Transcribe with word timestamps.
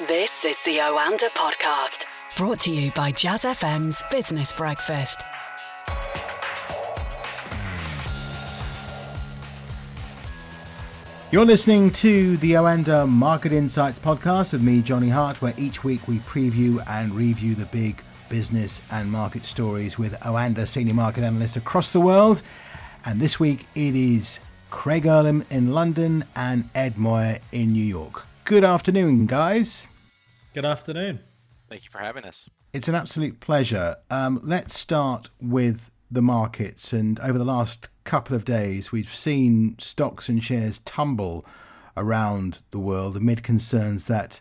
This 0.00 0.44
is 0.44 0.62
the 0.62 0.76
Oanda 0.76 1.30
podcast, 1.30 2.04
brought 2.36 2.60
to 2.60 2.70
you 2.70 2.90
by 2.90 3.12
Jazz 3.12 3.44
FM's 3.44 4.02
Business 4.10 4.52
Breakfast. 4.52 5.22
You're 11.32 11.46
listening 11.46 11.90
to 11.92 12.36
the 12.36 12.52
Oanda 12.52 13.08
Market 13.08 13.52
Insights 13.52 13.98
podcast 13.98 14.52
with 14.52 14.60
me, 14.60 14.82
Johnny 14.82 15.08
Hart, 15.08 15.40
where 15.40 15.54
each 15.56 15.82
week 15.82 16.06
we 16.06 16.18
preview 16.18 16.86
and 16.90 17.14
review 17.14 17.54
the 17.54 17.64
big 17.64 18.02
business 18.28 18.82
and 18.90 19.10
market 19.10 19.46
stories 19.46 19.98
with 19.98 20.12
Oanda 20.20 20.68
senior 20.68 20.92
market 20.92 21.24
analysts 21.24 21.56
across 21.56 21.92
the 21.92 22.00
world. 22.00 22.42
And 23.06 23.18
this 23.18 23.40
week 23.40 23.66
it 23.74 23.94
is 23.94 24.40
Craig 24.68 25.04
Erlam 25.04 25.50
in 25.50 25.72
London 25.72 26.26
and 26.36 26.68
Ed 26.74 26.98
Moya 26.98 27.38
in 27.50 27.72
New 27.72 27.82
York. 27.82 28.26
Good 28.46 28.62
afternoon, 28.62 29.26
guys. 29.26 29.88
Good 30.54 30.64
afternoon. 30.64 31.18
Thank 31.68 31.82
you 31.82 31.90
for 31.90 31.98
having 31.98 32.22
us. 32.22 32.48
It's 32.72 32.86
an 32.86 32.94
absolute 32.94 33.40
pleasure. 33.40 33.96
Um, 34.08 34.38
let's 34.40 34.78
start 34.78 35.30
with 35.40 35.90
the 36.12 36.22
markets. 36.22 36.92
And 36.92 37.18
over 37.18 37.38
the 37.38 37.44
last 37.44 37.88
couple 38.04 38.36
of 38.36 38.44
days, 38.44 38.92
we've 38.92 39.12
seen 39.12 39.74
stocks 39.80 40.28
and 40.28 40.44
shares 40.44 40.78
tumble 40.78 41.44
around 41.96 42.60
the 42.70 42.78
world 42.78 43.16
amid 43.16 43.42
concerns 43.42 44.04
that 44.04 44.40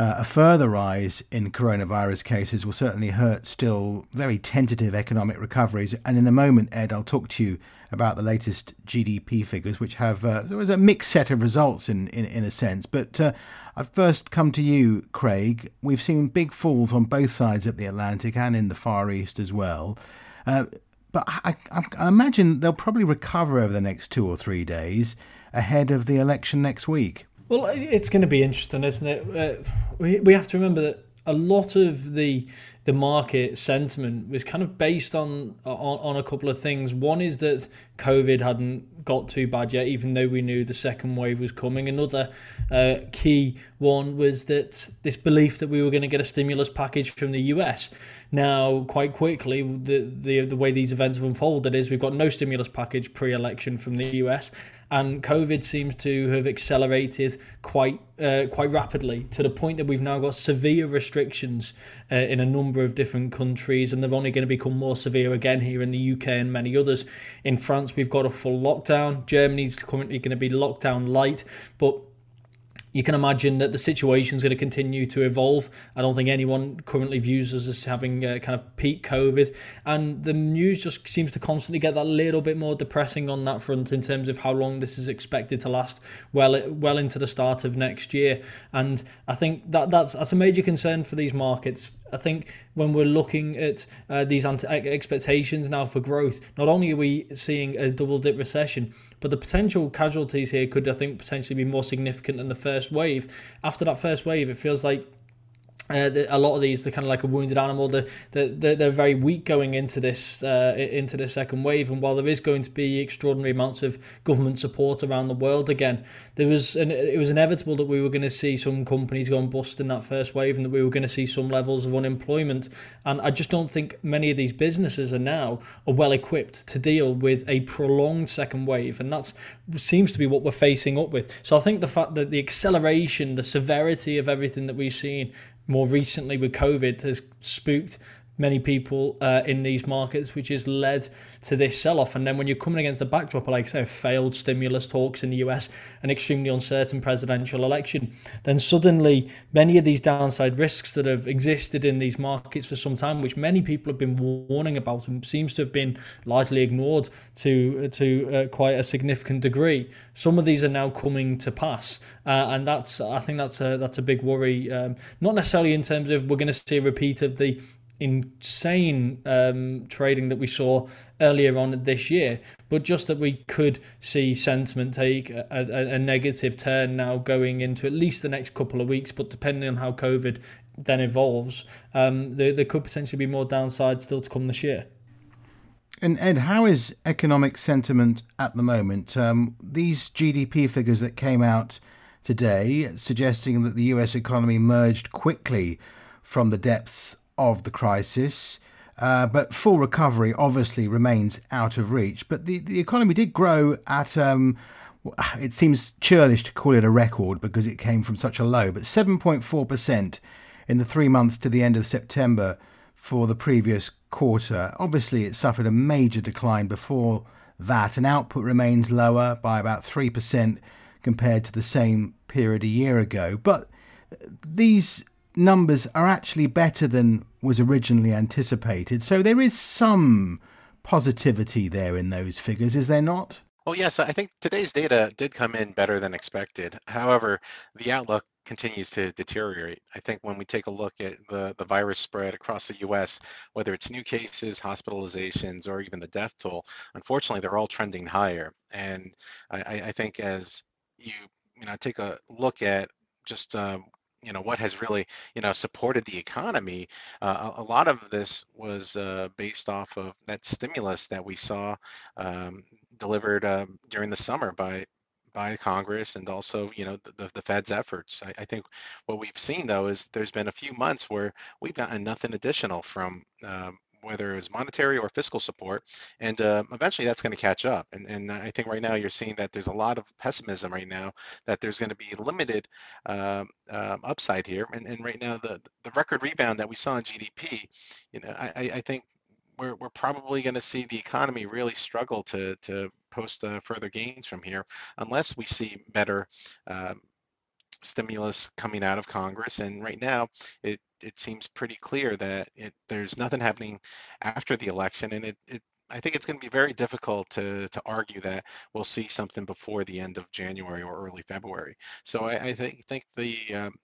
uh, 0.00 0.14
a 0.16 0.24
further 0.24 0.66
rise 0.66 1.22
in 1.30 1.52
coronavirus 1.52 2.24
cases 2.24 2.64
will 2.64 2.72
certainly 2.72 3.10
hurt 3.10 3.44
still 3.44 4.06
very 4.12 4.38
tentative 4.38 4.94
economic 4.94 5.38
recoveries. 5.38 5.94
And 6.06 6.16
in 6.16 6.26
a 6.26 6.32
moment, 6.32 6.70
Ed, 6.72 6.90
I'll 6.90 7.04
talk 7.04 7.28
to 7.28 7.44
you 7.44 7.58
about 7.92 8.16
the 8.16 8.22
latest 8.22 8.74
GDP 8.86 9.44
figures, 9.44 9.78
which 9.78 9.96
have 9.96 10.24
uh, 10.24 10.40
there 10.44 10.56
was 10.56 10.70
a 10.70 10.78
mixed 10.78 11.10
set 11.10 11.30
of 11.30 11.42
results 11.42 11.90
in 11.90 12.08
in, 12.08 12.24
in 12.24 12.44
a 12.44 12.50
sense. 12.50 12.86
But 12.86 13.20
uh, 13.20 13.34
I've 13.76 13.90
first 13.90 14.30
come 14.30 14.52
to 14.52 14.62
you, 14.62 15.02
Craig. 15.12 15.70
We've 15.82 16.00
seen 16.00 16.28
big 16.28 16.52
falls 16.52 16.94
on 16.94 17.04
both 17.04 17.30
sides 17.30 17.66
of 17.66 17.76
the 17.76 17.84
Atlantic 17.84 18.38
and 18.38 18.56
in 18.56 18.68
the 18.68 18.74
Far 18.74 19.10
East 19.10 19.38
as 19.38 19.52
well. 19.52 19.98
Uh, 20.46 20.64
but 21.12 21.24
I, 21.26 21.56
I, 21.70 21.82
I 21.98 22.08
imagine 22.08 22.60
they'll 22.60 22.72
probably 22.72 23.04
recover 23.04 23.60
over 23.60 23.72
the 23.74 23.82
next 23.82 24.10
two 24.10 24.26
or 24.26 24.38
three 24.38 24.64
days 24.64 25.14
ahead 25.52 25.90
of 25.90 26.06
the 26.06 26.16
election 26.16 26.62
next 26.62 26.88
week. 26.88 27.26
Well, 27.50 27.66
it's 27.66 28.08
going 28.08 28.22
to 28.22 28.28
be 28.28 28.44
interesting, 28.44 28.84
isn't 28.84 29.04
it? 29.04 29.36
Uh, 29.36 29.68
we, 29.98 30.20
we 30.20 30.32
have 30.34 30.46
to 30.46 30.56
remember 30.56 30.82
that 30.82 31.04
a 31.26 31.32
lot 31.32 31.74
of 31.74 32.14
the 32.14 32.46
the 32.84 32.92
market 32.92 33.58
sentiment 33.58 34.28
was 34.28 34.42
kind 34.42 34.62
of 34.62 34.78
based 34.78 35.16
on, 35.16 35.56
on 35.64 35.98
on 35.98 36.16
a 36.16 36.22
couple 36.22 36.48
of 36.48 36.60
things. 36.60 36.94
One 36.94 37.20
is 37.20 37.38
that 37.38 37.66
COVID 37.98 38.40
hadn't 38.40 39.04
got 39.04 39.28
too 39.28 39.48
bad 39.48 39.72
yet, 39.72 39.88
even 39.88 40.14
though 40.14 40.28
we 40.28 40.42
knew 40.42 40.64
the 40.64 40.74
second 40.74 41.16
wave 41.16 41.40
was 41.40 41.50
coming. 41.50 41.88
Another 41.88 42.32
uh, 42.70 42.96
key 43.10 43.58
one 43.78 44.16
was 44.16 44.44
that 44.44 44.88
this 45.02 45.16
belief 45.16 45.58
that 45.58 45.68
we 45.68 45.82
were 45.82 45.90
going 45.90 46.02
to 46.02 46.08
get 46.08 46.20
a 46.20 46.24
stimulus 46.24 46.70
package 46.70 47.10
from 47.10 47.32
the 47.32 47.40
US. 47.54 47.90
Now, 48.30 48.84
quite 48.84 49.12
quickly, 49.12 49.62
the 49.62 50.02
the, 50.02 50.46
the 50.46 50.56
way 50.56 50.70
these 50.70 50.92
events 50.92 51.18
have 51.18 51.26
unfolded 51.26 51.74
is 51.74 51.90
we've 51.90 51.98
got 51.98 52.14
no 52.14 52.28
stimulus 52.28 52.68
package 52.68 53.12
pre-election 53.12 53.76
from 53.76 53.96
the 53.96 54.06
US, 54.18 54.52
and 54.90 55.22
COVID 55.22 55.62
seems 55.62 55.94
to 55.96 56.28
have 56.28 56.46
accelerated 56.46 57.36
quite 57.62 58.00
uh, 58.20 58.46
quite 58.50 58.70
rapidly 58.70 59.24
to 59.30 59.42
the 59.42 59.48
point 59.48 59.78
that 59.78 59.86
we've 59.86 60.02
now 60.02 60.18
got 60.18 60.34
severe 60.34 60.86
restrictions 60.86 61.72
uh, 62.12 62.16
in 62.16 62.40
a 62.40 62.44
number 62.44 62.82
of 62.82 62.94
different 62.94 63.32
countries, 63.32 63.92
and 63.92 64.02
they're 64.02 64.12
only 64.12 64.30
going 64.30 64.42
to 64.42 64.48
become 64.48 64.76
more 64.76 64.96
severe 64.96 65.32
again 65.32 65.60
here 65.60 65.80
in 65.80 65.90
the 65.90 66.12
UK 66.12 66.28
and 66.28 66.52
many 66.52 66.76
others. 66.76 67.06
In 67.44 67.56
France, 67.56 67.96
we've 67.96 68.10
got 68.10 68.26
a 68.26 68.30
full 68.30 68.60
lockdown. 68.60 69.24
Germany's 69.26 69.82
currently 69.82 70.18
going 70.18 70.30
to 70.30 70.36
be 70.36 70.50
lockdown 70.50 71.08
light, 71.08 71.44
but 71.78 71.98
you 72.92 73.02
can 73.02 73.14
imagine 73.14 73.58
that 73.58 73.72
the 73.72 73.78
situation 73.78 74.36
is 74.36 74.42
going 74.42 74.50
to 74.50 74.56
continue 74.56 75.06
to 75.06 75.22
evolve. 75.22 75.70
I 75.96 76.02
don't 76.02 76.14
think 76.14 76.28
anyone 76.28 76.80
currently 76.80 77.18
views 77.18 77.54
us 77.54 77.66
as 77.66 77.84
having 77.84 78.24
uh, 78.24 78.38
kind 78.40 78.58
of 78.58 78.76
peak 78.76 79.06
COVID, 79.06 79.54
and 79.86 80.22
the 80.24 80.32
news 80.32 80.82
just 80.82 81.06
seems 81.08 81.32
to 81.32 81.38
constantly 81.38 81.78
get 81.78 81.94
that 81.94 82.06
little 82.06 82.40
bit 82.40 82.56
more 82.56 82.74
depressing 82.74 83.30
on 83.30 83.44
that 83.44 83.62
front 83.62 83.92
in 83.92 84.00
terms 84.00 84.28
of 84.28 84.38
how 84.38 84.52
long 84.52 84.80
this 84.80 84.98
is 84.98 85.08
expected 85.08 85.60
to 85.60 85.68
last, 85.68 86.00
well, 86.32 86.60
well 86.68 86.98
into 86.98 87.18
the 87.18 87.26
start 87.26 87.64
of 87.64 87.76
next 87.76 88.12
year. 88.14 88.42
And 88.72 89.02
I 89.28 89.34
think 89.34 89.70
that 89.70 89.90
that's 89.90 90.14
that's 90.14 90.32
a 90.32 90.36
major 90.36 90.62
concern 90.62 91.04
for 91.04 91.16
these 91.16 91.32
markets. 91.32 91.92
I 92.12 92.16
think 92.16 92.52
when 92.74 92.92
we're 92.92 93.04
looking 93.04 93.56
at 93.56 93.86
uh, 94.08 94.24
these 94.24 94.44
expectations 94.46 95.68
now 95.68 95.86
for 95.86 96.00
growth, 96.00 96.40
not 96.56 96.68
only 96.68 96.92
are 96.92 96.96
we 96.96 97.26
seeing 97.32 97.76
a 97.78 97.90
double 97.90 98.18
dip 98.18 98.38
recession, 98.38 98.92
but 99.20 99.30
the 99.30 99.36
potential 99.36 99.90
casualties 99.90 100.50
here 100.50 100.66
could, 100.66 100.88
I 100.88 100.92
think, 100.92 101.18
potentially 101.18 101.62
be 101.62 101.70
more 101.70 101.84
significant 101.84 102.38
than 102.38 102.48
the 102.48 102.54
first 102.54 102.92
wave. 102.92 103.28
After 103.62 103.84
that 103.84 103.98
first 103.98 104.26
wave, 104.26 104.50
it 104.50 104.56
feels 104.56 104.84
like 104.84 105.06
uh, 105.90 106.08
the, 106.08 106.26
a 106.34 106.38
lot 106.38 106.54
of 106.54 106.60
these, 106.60 106.84
they're 106.84 106.92
kind 106.92 107.04
of 107.04 107.08
like 107.08 107.24
a 107.24 107.26
wounded 107.26 107.58
animal. 107.58 107.88
They're, 107.88 108.06
they're, 108.30 108.76
they're 108.76 108.90
very 108.90 109.14
weak 109.14 109.44
going 109.44 109.74
into 109.74 110.00
this 110.00 110.42
uh, 110.42 110.74
into 110.76 111.16
the 111.16 111.28
second 111.28 111.64
wave. 111.64 111.90
And 111.90 112.00
while 112.00 112.14
there 112.14 112.28
is 112.28 112.40
going 112.40 112.62
to 112.62 112.70
be 112.70 113.00
extraordinary 113.00 113.50
amounts 113.50 113.82
of 113.82 113.98
government 114.24 114.58
support 114.58 115.02
around 115.02 115.28
the 115.28 115.34
world 115.34 115.68
again, 115.68 116.04
there 116.36 116.48
was 116.48 116.76
an, 116.76 116.90
it 116.90 117.18
was 117.18 117.30
inevitable 117.30 117.76
that 117.76 117.86
we 117.86 118.00
were 118.00 118.08
going 118.08 118.22
to 118.22 118.30
see 118.30 118.56
some 118.56 118.84
companies 118.84 119.28
going 119.28 119.50
bust 119.50 119.80
in 119.80 119.88
that 119.88 120.02
first 120.02 120.34
wave, 120.34 120.56
and 120.56 120.64
that 120.64 120.70
we 120.70 120.82
were 120.82 120.90
going 120.90 121.02
to 121.02 121.08
see 121.08 121.26
some 121.26 121.48
levels 121.48 121.86
of 121.86 121.94
unemployment. 121.94 122.68
And 123.04 123.20
I 123.20 123.30
just 123.30 123.50
don't 123.50 123.70
think 123.70 123.96
many 124.02 124.30
of 124.30 124.36
these 124.36 124.52
businesses 124.52 125.12
are 125.12 125.18
now 125.18 125.58
are 125.86 125.94
well 125.94 126.12
equipped 126.12 126.66
to 126.68 126.78
deal 126.78 127.14
with 127.14 127.48
a 127.48 127.60
prolonged 127.60 128.28
second 128.28 128.66
wave, 128.66 129.00
and 129.00 129.12
that 129.12 129.32
seems 129.76 130.12
to 130.12 130.18
be 130.18 130.26
what 130.26 130.42
we're 130.42 130.50
facing 130.52 130.98
up 130.98 131.10
with. 131.10 131.40
So 131.42 131.56
I 131.56 131.60
think 131.60 131.80
the 131.80 131.88
fact 131.88 132.14
that 132.14 132.30
the 132.30 132.38
acceleration, 132.38 133.34
the 133.34 133.42
severity 133.42 134.18
of 134.18 134.28
everything 134.28 134.66
that 134.66 134.76
we've 134.76 134.92
seen 134.92 135.32
more 135.70 135.86
recently 135.86 136.36
with 136.36 136.52
COVID 136.52 137.00
has 137.02 137.22
spooked 137.38 137.98
many 138.40 138.58
people 138.58 139.16
uh, 139.20 139.42
in 139.46 139.62
these 139.62 139.86
markets, 139.86 140.34
which 140.34 140.48
has 140.48 140.66
led 140.66 141.08
to 141.42 141.56
this 141.56 141.80
sell 141.80 142.00
off. 142.00 142.16
And 142.16 142.26
then 142.26 142.36
when 142.36 142.46
you're 142.46 142.56
coming 142.56 142.80
against 142.80 142.98
the 142.98 143.04
backdrop 143.04 143.44
of, 143.44 143.50
like 143.50 143.66
I 143.66 143.68
say, 143.68 143.84
failed 143.84 144.34
stimulus 144.34 144.88
talks 144.88 145.22
in 145.22 145.30
the 145.30 145.36
US, 145.36 145.68
an 146.02 146.10
extremely 146.10 146.48
uncertain 146.48 147.00
presidential 147.00 147.64
election, 147.64 148.12
then 148.44 148.58
suddenly 148.58 149.30
many 149.52 149.78
of 149.78 149.84
these 149.84 150.00
downside 150.00 150.58
risks 150.58 150.94
that 150.94 151.06
have 151.06 151.26
existed 151.26 151.84
in 151.84 151.98
these 151.98 152.18
markets 152.18 152.66
for 152.66 152.76
some 152.76 152.96
time, 152.96 153.20
which 153.20 153.36
many 153.36 153.60
people 153.60 153.92
have 153.92 153.98
been 153.98 154.16
warning 154.16 154.76
about, 154.76 155.06
and 155.06 155.24
seems 155.24 155.54
to 155.54 155.62
have 155.62 155.72
been 155.72 155.98
largely 156.24 156.62
ignored 156.62 157.08
to 157.34 157.88
to 157.88 158.34
uh, 158.34 158.48
quite 158.48 158.72
a 158.72 158.84
significant 158.84 159.42
degree. 159.42 159.90
Some 160.14 160.38
of 160.38 160.44
these 160.44 160.64
are 160.64 160.68
now 160.68 160.88
coming 160.88 161.36
to 161.38 161.52
pass, 161.52 162.00
uh, 162.24 162.48
and 162.50 162.66
that's 162.66 163.00
I 163.00 163.18
think 163.18 163.38
that's 163.38 163.60
a 163.60 163.76
that's 163.76 163.98
a 163.98 164.02
big 164.02 164.22
worry. 164.22 164.72
Um, 164.72 164.96
not 165.20 165.34
necessarily 165.34 165.74
in 165.74 165.82
terms 165.82 166.08
of 166.10 166.30
we're 166.30 166.36
going 166.36 166.46
to 166.46 166.52
see 166.52 166.78
a 166.78 166.82
repeat 166.82 167.22
of 167.22 167.36
the 167.36 167.60
insane 168.00 169.20
um, 169.26 169.86
trading 169.88 170.28
that 170.28 170.36
we 170.36 170.46
saw 170.46 170.88
earlier 171.20 171.56
on 171.56 171.82
this 171.82 172.10
year, 172.10 172.40
but 172.68 172.82
just 172.82 173.06
that 173.06 173.18
we 173.18 173.34
could 173.46 173.78
see 174.00 174.34
sentiment 174.34 174.94
take 174.94 175.30
a, 175.30 175.46
a, 175.50 175.94
a, 175.94 175.98
negative 175.98 176.56
turn 176.56 176.96
now 176.96 177.18
going 177.18 177.60
into 177.60 177.86
at 177.86 177.92
least 177.92 178.22
the 178.22 178.28
next 178.28 178.54
couple 178.54 178.80
of 178.80 178.88
weeks. 178.88 179.12
But 179.12 179.30
depending 179.30 179.68
on 179.68 179.76
how 179.76 179.92
COVID 179.92 180.38
then 180.78 181.00
evolves, 181.00 181.66
um, 181.94 182.36
there, 182.36 182.52
there 182.52 182.64
could 182.64 182.84
potentially 182.84 183.18
be 183.18 183.30
more 183.30 183.44
downside 183.44 184.02
still 184.02 184.22
to 184.22 184.30
come 184.30 184.46
this 184.46 184.62
year. 184.62 184.86
And 186.02 186.18
Ed, 186.18 186.38
how 186.38 186.64
is 186.64 186.96
economic 187.04 187.58
sentiment 187.58 188.22
at 188.38 188.56
the 188.56 188.62
moment? 188.62 189.16
Um, 189.18 189.56
these 189.62 190.08
GDP 190.08 190.68
figures 190.70 191.00
that 191.00 191.16
came 191.16 191.42
out 191.42 191.78
today 192.24 192.90
suggesting 192.96 193.62
that 193.64 193.76
the 193.76 193.84
US 193.84 194.14
economy 194.14 194.58
merged 194.58 195.12
quickly 195.12 195.78
from 196.22 196.50
the 196.50 196.58
depths 196.58 197.16
of 197.40 197.62
the 197.62 197.70
crisis. 197.70 198.60
Uh, 198.98 199.26
but 199.26 199.54
full 199.54 199.78
recovery 199.78 200.34
obviously 200.34 200.86
remains 200.86 201.40
out 201.50 201.78
of 201.78 201.90
reach. 201.90 202.28
But 202.28 202.44
the, 202.44 202.58
the 202.58 202.78
economy 202.78 203.14
did 203.14 203.32
grow 203.32 203.78
at, 203.86 204.18
um, 204.18 204.58
it 205.38 205.54
seems 205.54 205.92
churlish 206.00 206.42
to 206.44 206.52
call 206.52 206.74
it 206.74 206.84
a 206.84 206.90
record 206.90 207.40
because 207.40 207.66
it 207.66 207.78
came 207.78 208.02
from 208.02 208.16
such 208.16 208.38
a 208.38 208.44
low, 208.44 208.70
but 208.70 208.82
7.4% 208.82 210.20
in 210.68 210.78
the 210.78 210.84
three 210.84 211.08
months 211.08 211.38
to 211.38 211.48
the 211.48 211.62
end 211.62 211.76
of 211.76 211.86
September 211.86 212.58
for 212.94 213.26
the 213.26 213.34
previous 213.34 213.90
quarter. 214.10 214.74
Obviously, 214.78 215.24
it 215.24 215.34
suffered 215.34 215.66
a 215.66 215.70
major 215.70 216.20
decline 216.20 216.66
before 216.66 217.24
that, 217.58 217.96
and 217.96 218.04
output 218.04 218.44
remains 218.44 218.90
lower 218.90 219.38
by 219.42 219.58
about 219.58 219.82
3% 219.82 220.58
compared 221.02 221.44
to 221.44 221.52
the 221.52 221.62
same 221.62 222.14
period 222.28 222.62
a 222.62 222.66
year 222.68 222.98
ago. 222.98 223.38
But 223.42 223.70
these 224.46 225.06
numbers 225.34 225.86
are 225.94 226.06
actually 226.06 226.46
better 226.46 226.86
than 226.86 227.24
was 227.42 227.60
originally 227.60 228.12
anticipated. 228.12 229.02
So 229.02 229.22
there 229.22 229.40
is 229.40 229.58
some 229.58 230.40
positivity 230.82 231.68
there 231.68 231.96
in 231.96 232.10
those 232.10 232.38
figures, 232.38 232.76
is 232.76 232.88
there 232.88 233.02
not? 233.02 233.42
Well, 233.66 233.74
yes, 233.76 233.98
I 233.98 234.12
think 234.12 234.30
today's 234.40 234.72
data 234.72 235.12
did 235.16 235.34
come 235.34 235.54
in 235.54 235.72
better 235.72 236.00
than 236.00 236.14
expected. 236.14 236.78
However, 236.88 237.40
the 237.76 237.92
outlook 237.92 238.24
continues 238.46 238.90
to 238.90 239.12
deteriorate. 239.12 239.82
I 239.94 240.00
think 240.00 240.20
when 240.22 240.38
we 240.38 240.44
take 240.44 240.66
a 240.66 240.70
look 240.70 240.94
at 240.98 241.18
the, 241.28 241.54
the 241.58 241.64
virus 241.64 241.98
spread 241.98 242.34
across 242.34 242.68
the 242.68 242.88
US, 242.88 243.20
whether 243.52 243.74
it's 243.74 243.90
new 243.90 244.02
cases, 244.02 244.58
hospitalizations, 244.58 245.68
or 245.68 245.82
even 245.82 246.00
the 246.00 246.08
death 246.08 246.34
toll, 246.38 246.64
unfortunately, 246.94 247.40
they're 247.40 247.58
all 247.58 247.68
trending 247.68 248.06
higher. 248.06 248.52
And 248.72 249.14
I, 249.50 249.60
I 249.60 249.92
think 249.92 250.20
as 250.20 250.62
you 250.98 251.12
you 251.60 251.66
know 251.66 251.76
take 251.76 251.98
a 251.98 252.18
look 252.28 252.62
at 252.62 252.88
just 253.26 253.54
um, 253.54 253.84
you 254.22 254.32
know 254.32 254.40
what 254.42 254.58
has 254.58 254.82
really 254.82 255.06
you 255.34 255.42
know 255.42 255.52
supported 255.52 256.04
the 256.04 256.18
economy 256.18 256.88
uh, 257.22 257.52
a, 257.56 257.62
lot 257.62 257.88
of 257.88 257.98
this 258.10 258.44
was 258.54 258.96
uh, 258.96 259.28
based 259.36 259.68
off 259.68 259.96
of 259.96 260.12
that 260.26 260.44
stimulus 260.44 261.06
that 261.06 261.24
we 261.24 261.34
saw 261.34 261.74
um, 262.16 262.62
delivered 262.98 263.44
uh, 263.44 263.66
during 263.88 264.10
the 264.10 264.16
summer 264.16 264.52
by 264.52 264.84
by 265.32 265.56
Congress 265.56 266.16
and 266.16 266.28
also 266.28 266.70
you 266.74 266.84
know 266.84 266.98
the, 267.16 267.30
the 267.34 267.42
Fed's 267.42 267.70
efforts. 267.70 268.22
I, 268.24 268.32
I, 268.38 268.44
think 268.44 268.64
what 269.06 269.18
we've 269.18 269.30
seen 269.36 269.66
though 269.66 269.86
is 269.86 270.08
there's 270.12 270.32
been 270.32 270.48
a 270.48 270.52
few 270.52 270.72
months 270.72 271.08
where 271.08 271.32
we've 271.60 271.74
gotten 271.74 272.02
nothing 272.02 272.34
additional 272.34 272.82
from 272.82 273.22
um, 273.44 273.78
whether 274.02 274.34
it's 274.34 274.50
monetary 274.50 274.98
or 274.98 275.08
fiscal 275.08 275.40
support, 275.40 275.82
and 276.20 276.40
uh, 276.40 276.62
eventually 276.72 277.06
that's 277.06 277.22
going 277.22 277.32
to 277.32 277.36
catch 277.36 277.66
up. 277.66 277.86
And, 277.92 278.06
and 278.06 278.32
I 278.32 278.50
think 278.50 278.68
right 278.68 278.82
now 278.82 278.94
you're 278.94 279.10
seeing 279.10 279.34
that 279.36 279.52
there's 279.52 279.66
a 279.66 279.72
lot 279.72 279.98
of 279.98 280.04
pessimism 280.18 280.72
right 280.72 280.88
now 280.88 281.12
that 281.46 281.60
there's 281.60 281.78
going 281.78 281.90
to 281.90 281.96
be 281.96 282.12
limited 282.18 282.66
um, 283.06 283.48
upside 283.68 284.46
here. 284.46 284.66
And, 284.72 284.86
and 284.86 285.04
right 285.04 285.20
now 285.20 285.38
the 285.38 285.60
the 285.84 285.90
record 285.94 286.22
rebound 286.22 286.58
that 286.60 286.68
we 286.68 286.74
saw 286.74 286.96
in 286.96 287.04
GDP, 287.04 287.66
you 288.12 288.20
know, 288.20 288.34
I, 288.38 288.70
I 288.74 288.80
think 288.80 289.04
we're, 289.58 289.74
we're 289.74 289.90
probably 289.90 290.42
going 290.42 290.54
to 290.54 290.60
see 290.60 290.86
the 290.88 290.98
economy 290.98 291.46
really 291.46 291.74
struggle 291.74 292.22
to 292.24 292.56
to 292.62 292.90
post 293.10 293.44
uh, 293.44 293.60
further 293.60 293.90
gains 293.90 294.26
from 294.26 294.42
here 294.42 294.64
unless 294.98 295.36
we 295.36 295.44
see 295.44 295.76
better 295.92 296.26
stimulus 297.82 298.50
coming 298.56 298.82
out 298.82 298.98
of 298.98 299.06
Congress. 299.06 299.58
And 299.58 299.82
right 299.82 300.00
now, 300.00 300.28
it 300.62 300.80
it 301.02 301.18
seems 301.18 301.46
pretty 301.46 301.76
clear 301.76 302.16
that 302.16 302.48
it, 302.54 302.74
there's 302.88 303.16
nothing 303.18 303.40
happening 303.40 303.80
after 304.22 304.56
the 304.56 304.66
election, 304.66 305.12
and 305.14 305.24
it, 305.24 305.36
it 305.46 305.62
I 305.90 306.00
think 306.00 306.14
it's 306.14 306.26
going 306.26 306.38
to 306.38 306.44
be 306.44 306.50
very 306.50 306.72
difficult 306.72 307.28
to 307.30 307.68
to 307.68 307.82
argue 307.86 308.20
that 308.22 308.44
we'll 308.74 308.84
see 308.84 309.08
something 309.08 309.44
before 309.44 309.84
the 309.84 310.00
end 310.00 310.18
of 310.18 310.30
January 310.32 310.82
or 310.82 311.06
early 311.06 311.22
February. 311.22 311.76
So 312.04 312.20
I, 312.20 312.34
I 312.48 312.54
think 312.54 312.86
think 312.86 313.04
the 313.16 313.54
um, 313.54 313.74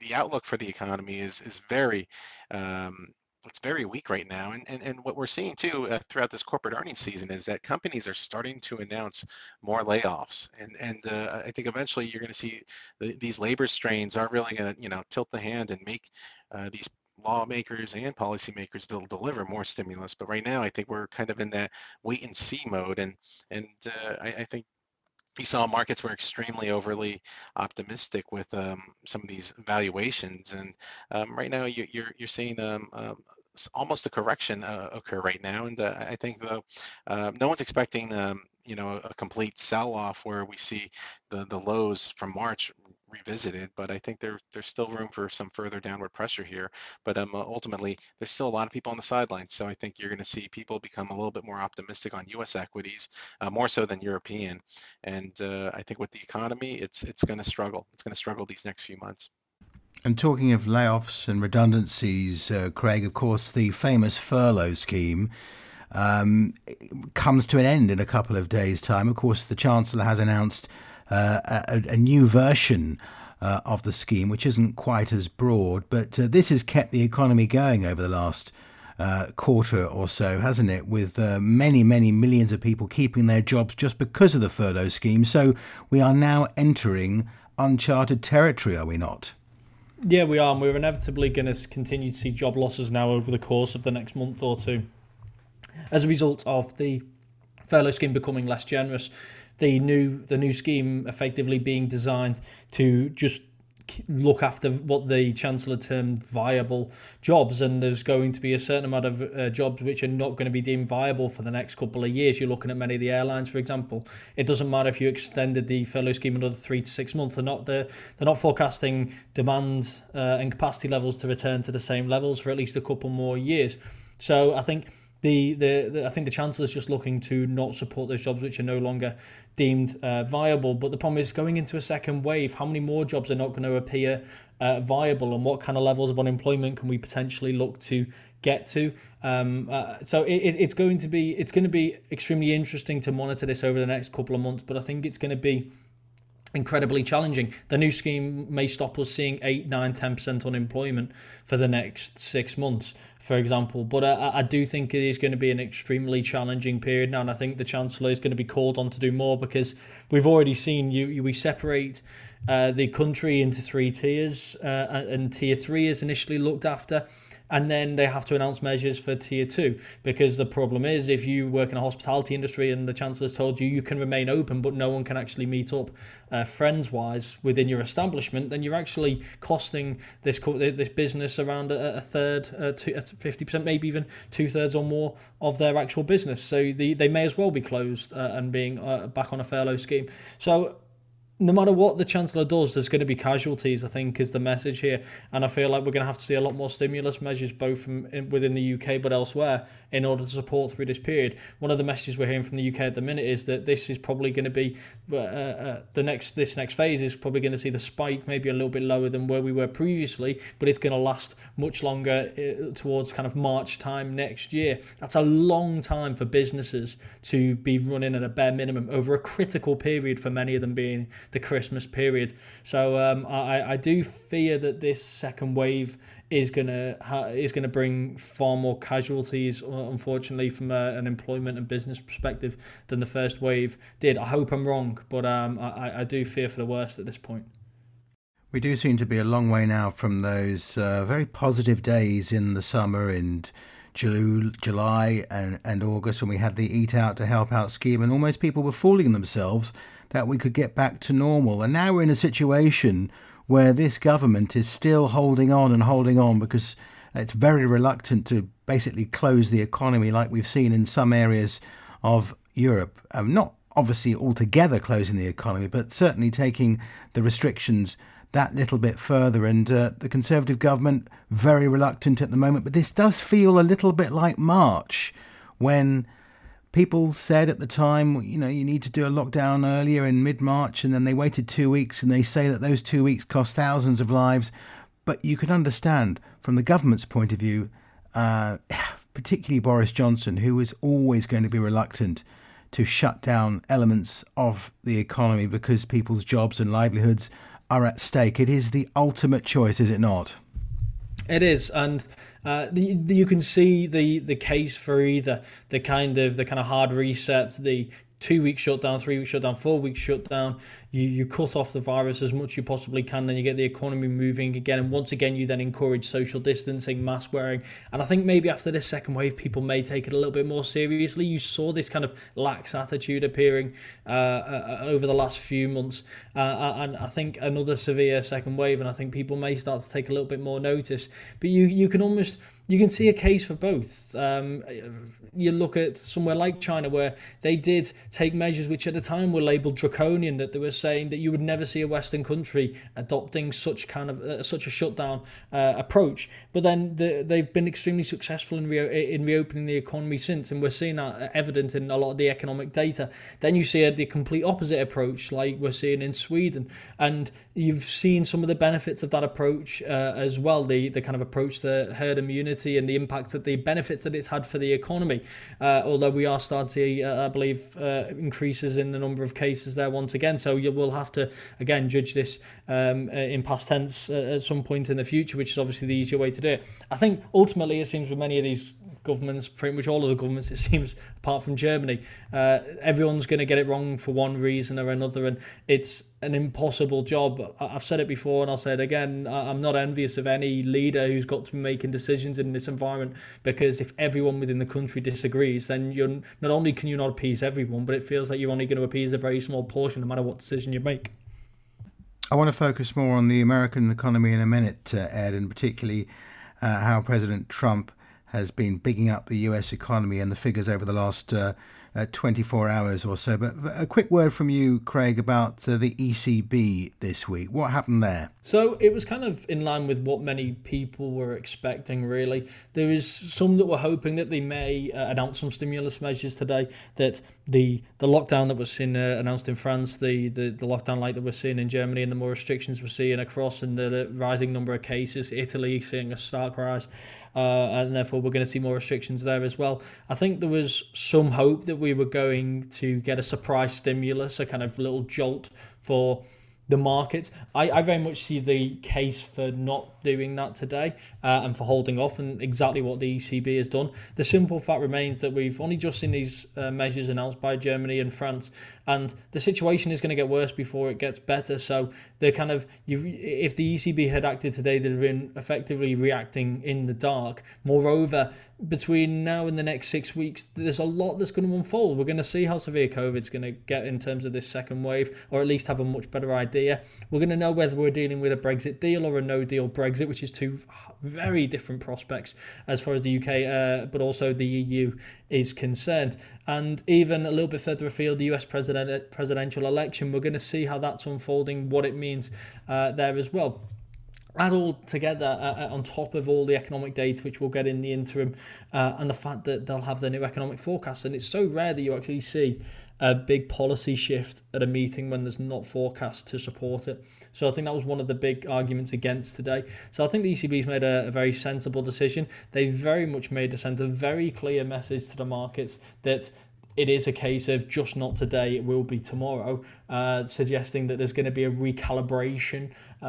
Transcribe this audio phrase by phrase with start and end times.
[0.00, 2.08] the outlook for the economy is is very
[2.50, 3.08] um,
[3.48, 4.52] it's very weak right now.
[4.52, 7.62] And, and, and what we're seeing too uh, throughout this corporate earnings season is that
[7.62, 9.24] companies are starting to announce
[9.62, 10.48] more layoffs.
[10.58, 12.62] And, and uh, I think eventually you're going to see
[13.00, 16.08] the, these labor strains are really going to, you know, tilt the hand and make
[16.54, 16.88] uh, these
[17.24, 20.14] lawmakers and policymakers to deliver more stimulus.
[20.14, 21.70] But right now, I think we're kind of in that
[22.02, 22.98] wait and see mode.
[22.98, 23.14] And,
[23.50, 24.64] and uh, I, I think
[25.38, 27.22] you saw markets were extremely overly
[27.56, 30.74] optimistic with um, some of these valuations, and
[31.12, 33.16] um, right now you, are you're, you're seeing um, um
[33.74, 35.66] almost a correction uh, occur right now.
[35.66, 36.64] And uh, I think though
[37.06, 40.90] uh, no one's expecting um, you know a complete sell-off where we see
[41.30, 42.72] the the lows from March
[43.10, 46.70] revisited, but I think there there's still room for some further downward pressure here.
[47.04, 49.98] But um, ultimately, there's still a lot of people on the sidelines, so I think
[49.98, 52.56] you're going to see people become a little bit more optimistic on U.S.
[52.56, 53.08] equities,
[53.40, 54.60] uh, more so than European.
[55.04, 57.86] And uh, I think with the economy, it's it's going to struggle.
[57.94, 59.30] It's going to struggle these next few months.
[60.04, 65.30] And talking of layoffs and redundancies, uh, Craig, of course, the famous furlough scheme
[65.92, 66.54] um,
[67.14, 69.08] comes to an end in a couple of days' time.
[69.08, 70.68] Of course, the Chancellor has announced
[71.10, 73.00] uh, a, a, new version
[73.40, 77.02] uh, of the scheme, which isn't quite as broad, but uh, this has kept the
[77.02, 78.52] economy going over the last
[78.98, 80.86] uh, quarter or so, hasn't it?
[80.86, 84.90] With uh, many, many millions of people keeping their jobs just because of the furlough
[84.90, 85.24] scheme.
[85.24, 85.54] So
[85.90, 87.28] we are now entering
[87.58, 89.32] uncharted territory, are we not?
[90.06, 90.52] Yeah, we are.
[90.52, 93.82] And we're inevitably going to continue to see job losses now over the course of
[93.82, 94.82] the next month or two
[95.90, 97.02] as a result of the
[97.66, 99.10] furlough scheme becoming less generous
[99.58, 102.40] the new the new scheme effectively being designed
[102.70, 103.42] to just
[104.08, 106.90] look after what the chancellor termed viable
[107.20, 110.30] jobs and there's going to be a certain amount of uh, jobs which are not
[110.30, 112.40] going to be deemed viable for the next couple of years.
[112.40, 114.06] You're looking at many of the airlines for example.
[114.36, 117.36] It doesn't matter if you extended the furlough scheme another 3 to 6 months.
[117.36, 117.86] They're not they're,
[118.16, 122.50] they're not forecasting demand uh, and capacity levels to return to the same levels for
[122.50, 123.78] at least a couple more years.
[124.18, 124.88] So i think
[125.20, 128.42] the, the, the I think the chancellor is just looking to not support those jobs
[128.42, 129.16] which are no longer
[129.56, 130.74] deemed uh, viable.
[130.74, 133.48] But the problem is going into a second wave, how many more jobs are not
[133.48, 134.22] going to appear
[134.60, 138.06] uh, viable, and what kind of levels of unemployment can we potentially look to
[138.42, 138.92] get to?
[139.22, 143.12] Um, uh, so it, it's going to be it's going to be extremely interesting to
[143.12, 144.62] monitor this over the next couple of months.
[144.62, 145.72] But I think it's going to be
[146.54, 147.52] incredibly challenging.
[147.68, 151.12] The new scheme may stop us seeing 8, 9, 10% unemployment
[151.44, 153.84] for the next six months, for example.
[153.84, 157.20] But I, I do think it is going to be an extremely challenging period now,
[157.20, 159.74] and I think the Chancellor is going to be called on to do more because
[160.10, 162.02] we've already seen you, you we separate
[162.46, 167.06] uh, the country into three tiers, uh, and tier three is initially looked after
[167.50, 169.78] and then they have to announce measures for tier two.
[170.02, 173.60] Because the problem is if you work in a hospitality industry and the chancellor's told
[173.60, 175.90] you you can remain open but no one can actually meet up
[176.30, 181.96] uh, friends wise within your establishment then you're actually costing this this business around a,
[181.96, 186.42] a third uh, 50% maybe even two thirds or more of their actual business.
[186.42, 188.76] So the, they may as well be closed uh, and being
[189.14, 190.06] back on a furlough scheme.
[190.38, 190.76] So
[191.40, 194.40] no matter what the Chancellor does, there's going to be casualties, I think, is the
[194.40, 195.04] message here.
[195.32, 197.52] And I feel like we're going to have to see a lot more stimulus measures,
[197.52, 201.38] both from in, within the UK but elsewhere, in order to support through this period.
[201.60, 203.88] One of the messages we're hearing from the UK at the minute is that this
[203.88, 204.76] is probably going to be
[205.12, 208.48] uh, uh, the next this next phase is probably going to see the spike maybe
[208.48, 211.84] a little bit lower than where we were previously, but it's going to last much
[211.84, 214.80] longer uh, towards kind of March time next year.
[214.98, 219.18] That's a long time for businesses to be running at a bare minimum over a
[219.20, 222.32] critical period for many of them being the Christmas period.
[222.62, 225.96] So um, I, I do fear that this second wave
[226.30, 231.66] is gonna ha- is gonna bring far more casualties, unfortunately, from a, an employment and
[231.66, 232.56] business perspective
[232.88, 234.18] than the first wave did.
[234.18, 237.18] I hope I'm wrong, but um, I, I do fear for the worst at this
[237.18, 237.44] point.
[238.50, 242.32] We do seem to be a long way now from those uh, very positive days
[242.32, 243.50] in the summer and
[243.92, 248.12] July and, and August when we had the Eat Out to Help Out scheme, and
[248.12, 249.72] almost people were fooling themselves
[250.10, 251.62] that we could get back to normal.
[251.62, 253.10] And now we're in a situation
[253.46, 256.76] where this government is still holding on and holding on because
[257.14, 261.60] it's very reluctant to basically close the economy like we've seen in some areas
[262.02, 263.00] of Europe.
[263.12, 266.80] Um, not obviously altogether closing the economy, but certainly taking
[267.12, 267.96] the restrictions
[268.32, 269.46] that little bit further.
[269.46, 272.64] And uh, the Conservative government very reluctant at the moment.
[272.64, 275.14] But this does feel a little bit like March,
[275.58, 276.06] when
[276.72, 280.22] people said at the time, you know, you need to do a lockdown earlier in
[280.22, 283.24] mid March, and then they waited two weeks, and they say that those two weeks
[283.24, 284.52] cost thousands of lives.
[285.04, 287.70] But you can understand from the government's point of view,
[288.14, 288.58] uh,
[289.14, 292.22] particularly Boris Johnson, who is always going to be reluctant
[292.70, 297.30] to shut down elements of the economy because people's jobs and livelihoods
[297.70, 298.38] are at stake.
[298.38, 300.34] It is the ultimate choice, is it not?
[301.28, 302.06] It is, and
[302.44, 306.44] uh, the, the, you can see the the case for either the kind of the
[306.44, 310.58] kind of hard resets, the two week shutdown, three week shutdown, four week shutdown.
[310.90, 313.58] You you cut off the virus as much as you possibly can, then you get
[313.58, 318.00] the economy moving again, and once again you then encourage social distancing, mask wearing, and
[318.00, 320.64] I think maybe after this second wave, people may take it a little bit more
[320.64, 321.26] seriously.
[321.26, 323.74] You saw this kind of lax attitude appearing
[324.06, 326.04] uh, uh, over the last few months,
[326.34, 329.82] uh, uh, and I think another severe second wave, and I think people may start
[329.82, 331.10] to take a little bit more notice.
[331.38, 334.14] But you you can almost you can see a case for both.
[334.14, 334.64] Um,
[335.34, 339.32] you look at somewhere like China where they did take measures which at the time
[339.32, 342.74] were labelled draconian, that they were saying that you would never see a Western country
[342.96, 346.30] adopting such kind of uh, such a shutdown uh, approach.
[346.52, 350.62] But then the, they've been extremely successful in re- in reopening the economy since, and
[350.62, 353.10] we're seeing that evident in a lot of the economic data.
[353.40, 356.68] Then you see the complete opposite approach, like we're seeing in Sweden,
[356.98, 360.62] and you've seen some of the benefits of that approach uh, as well.
[360.62, 364.14] The the kind of approach to herd immunity and the impact that the benefits that
[364.14, 365.22] it's had for the economy.
[365.60, 369.22] Uh, although we are starting to see, uh, I believe, uh, increases in the number
[369.22, 370.38] of cases there once again.
[370.38, 372.38] So you will have to again judge this
[372.68, 375.88] um, uh, in past tense uh, at some point in the future, which is obviously
[375.88, 376.66] the easier way to do it.
[376.90, 380.14] I think ultimately it seems with many of these governments, pretty much all of the
[380.14, 384.36] governments, it seems, apart from Germany, uh, everyone's going to get it wrong for one
[384.36, 387.54] reason or another, and it's an impossible job.
[387.60, 389.26] I've said it before, and I'll say it again.
[389.28, 393.16] I'm not envious of any leader who's got to be making decisions in this environment
[393.44, 397.42] because if everyone within the country disagrees, then you're not only can you not appease
[397.42, 400.08] everyone, but it feels like you're only going to appease a very small portion, no
[400.08, 401.12] matter what decision you make.
[402.30, 405.48] I want to focus more on the American economy in a minute, uh, Ed, and
[405.48, 406.08] particularly
[406.60, 407.92] uh, how President Trump
[408.26, 411.54] has been bigging up the US economy and the figures over the last uh,
[411.94, 413.36] uh, 24 hours or so.
[413.36, 417.50] But a quick word from you, Craig, about uh, the ECB this week.
[417.50, 418.30] What happened there?
[418.42, 422.48] So it was kind of in line with what many people were expecting, really.
[422.72, 426.68] There is some that were hoping that they may uh, announce some stimulus measures today,
[426.96, 430.98] that the the lockdown that was seen uh, announced in France, the, the, the lockdown
[430.98, 433.88] like that we're seeing in Germany, and the more restrictions we're seeing across, and the,
[433.88, 436.88] the rising number of cases, Italy seeing a stark rise
[437.38, 439.80] uh, and therefore we're going to see more restrictions there as well.
[440.08, 444.40] I think there was some hope that we were going to get a surprise stimulus,
[444.40, 445.50] a kind of little jolt
[445.82, 446.24] for
[446.68, 447.30] the markets.
[447.54, 451.64] I, I very much see the case for not doing that today uh, and for
[451.64, 453.90] holding off, and exactly what the ECB has done.
[454.14, 458.00] The simple fact remains that we've only just seen these uh, measures announced by Germany
[458.00, 458.50] and France,
[458.86, 461.58] and the situation is going to get worse before it gets better.
[461.58, 466.62] So they're kind of, if the ECB had acted today, they'd have been effectively reacting
[466.62, 467.42] in the dark.
[467.64, 468.32] Moreover,
[468.66, 471.98] between now and the next six weeks, there's a lot that's going to unfold.
[471.98, 474.82] We're going to see how severe COVID's going to get in terms of this second
[474.82, 476.82] wave, or at least have a much better idea.
[477.10, 479.68] We're going to know whether we're dealing with a Brexit deal or a no deal
[479.68, 480.58] Brexit, which is two
[481.02, 482.34] very different prospects
[482.66, 484.96] as far as the UK, uh, but also the EU
[485.30, 486.16] is concerned.
[486.46, 490.38] And even a little bit further afield, the US president, presidential election, we're going to
[490.38, 492.30] see how that's unfolding, what it means
[492.68, 493.60] uh, there as well
[494.38, 497.66] add all together uh, uh, on top of all the economic data which we'll get
[497.66, 498.34] in the interim
[498.72, 501.74] uh, and the fact that they'll have their new economic forecast and it's so rare
[501.74, 502.60] that you actually see
[503.00, 507.04] a big policy shift at a meeting when there's not forecast to support it.
[507.32, 509.64] So I think that was one of the big arguments against today.
[509.90, 512.26] So I think the ECB's made a, a very sensible decision.
[512.52, 516.30] They very much made a sent a very clear message to the markets that
[516.78, 520.96] it is a case of just not today, it will be tomorrow, uh, suggesting that
[520.96, 522.70] there's going to be a recalibration
[523.02, 523.08] uh, uh,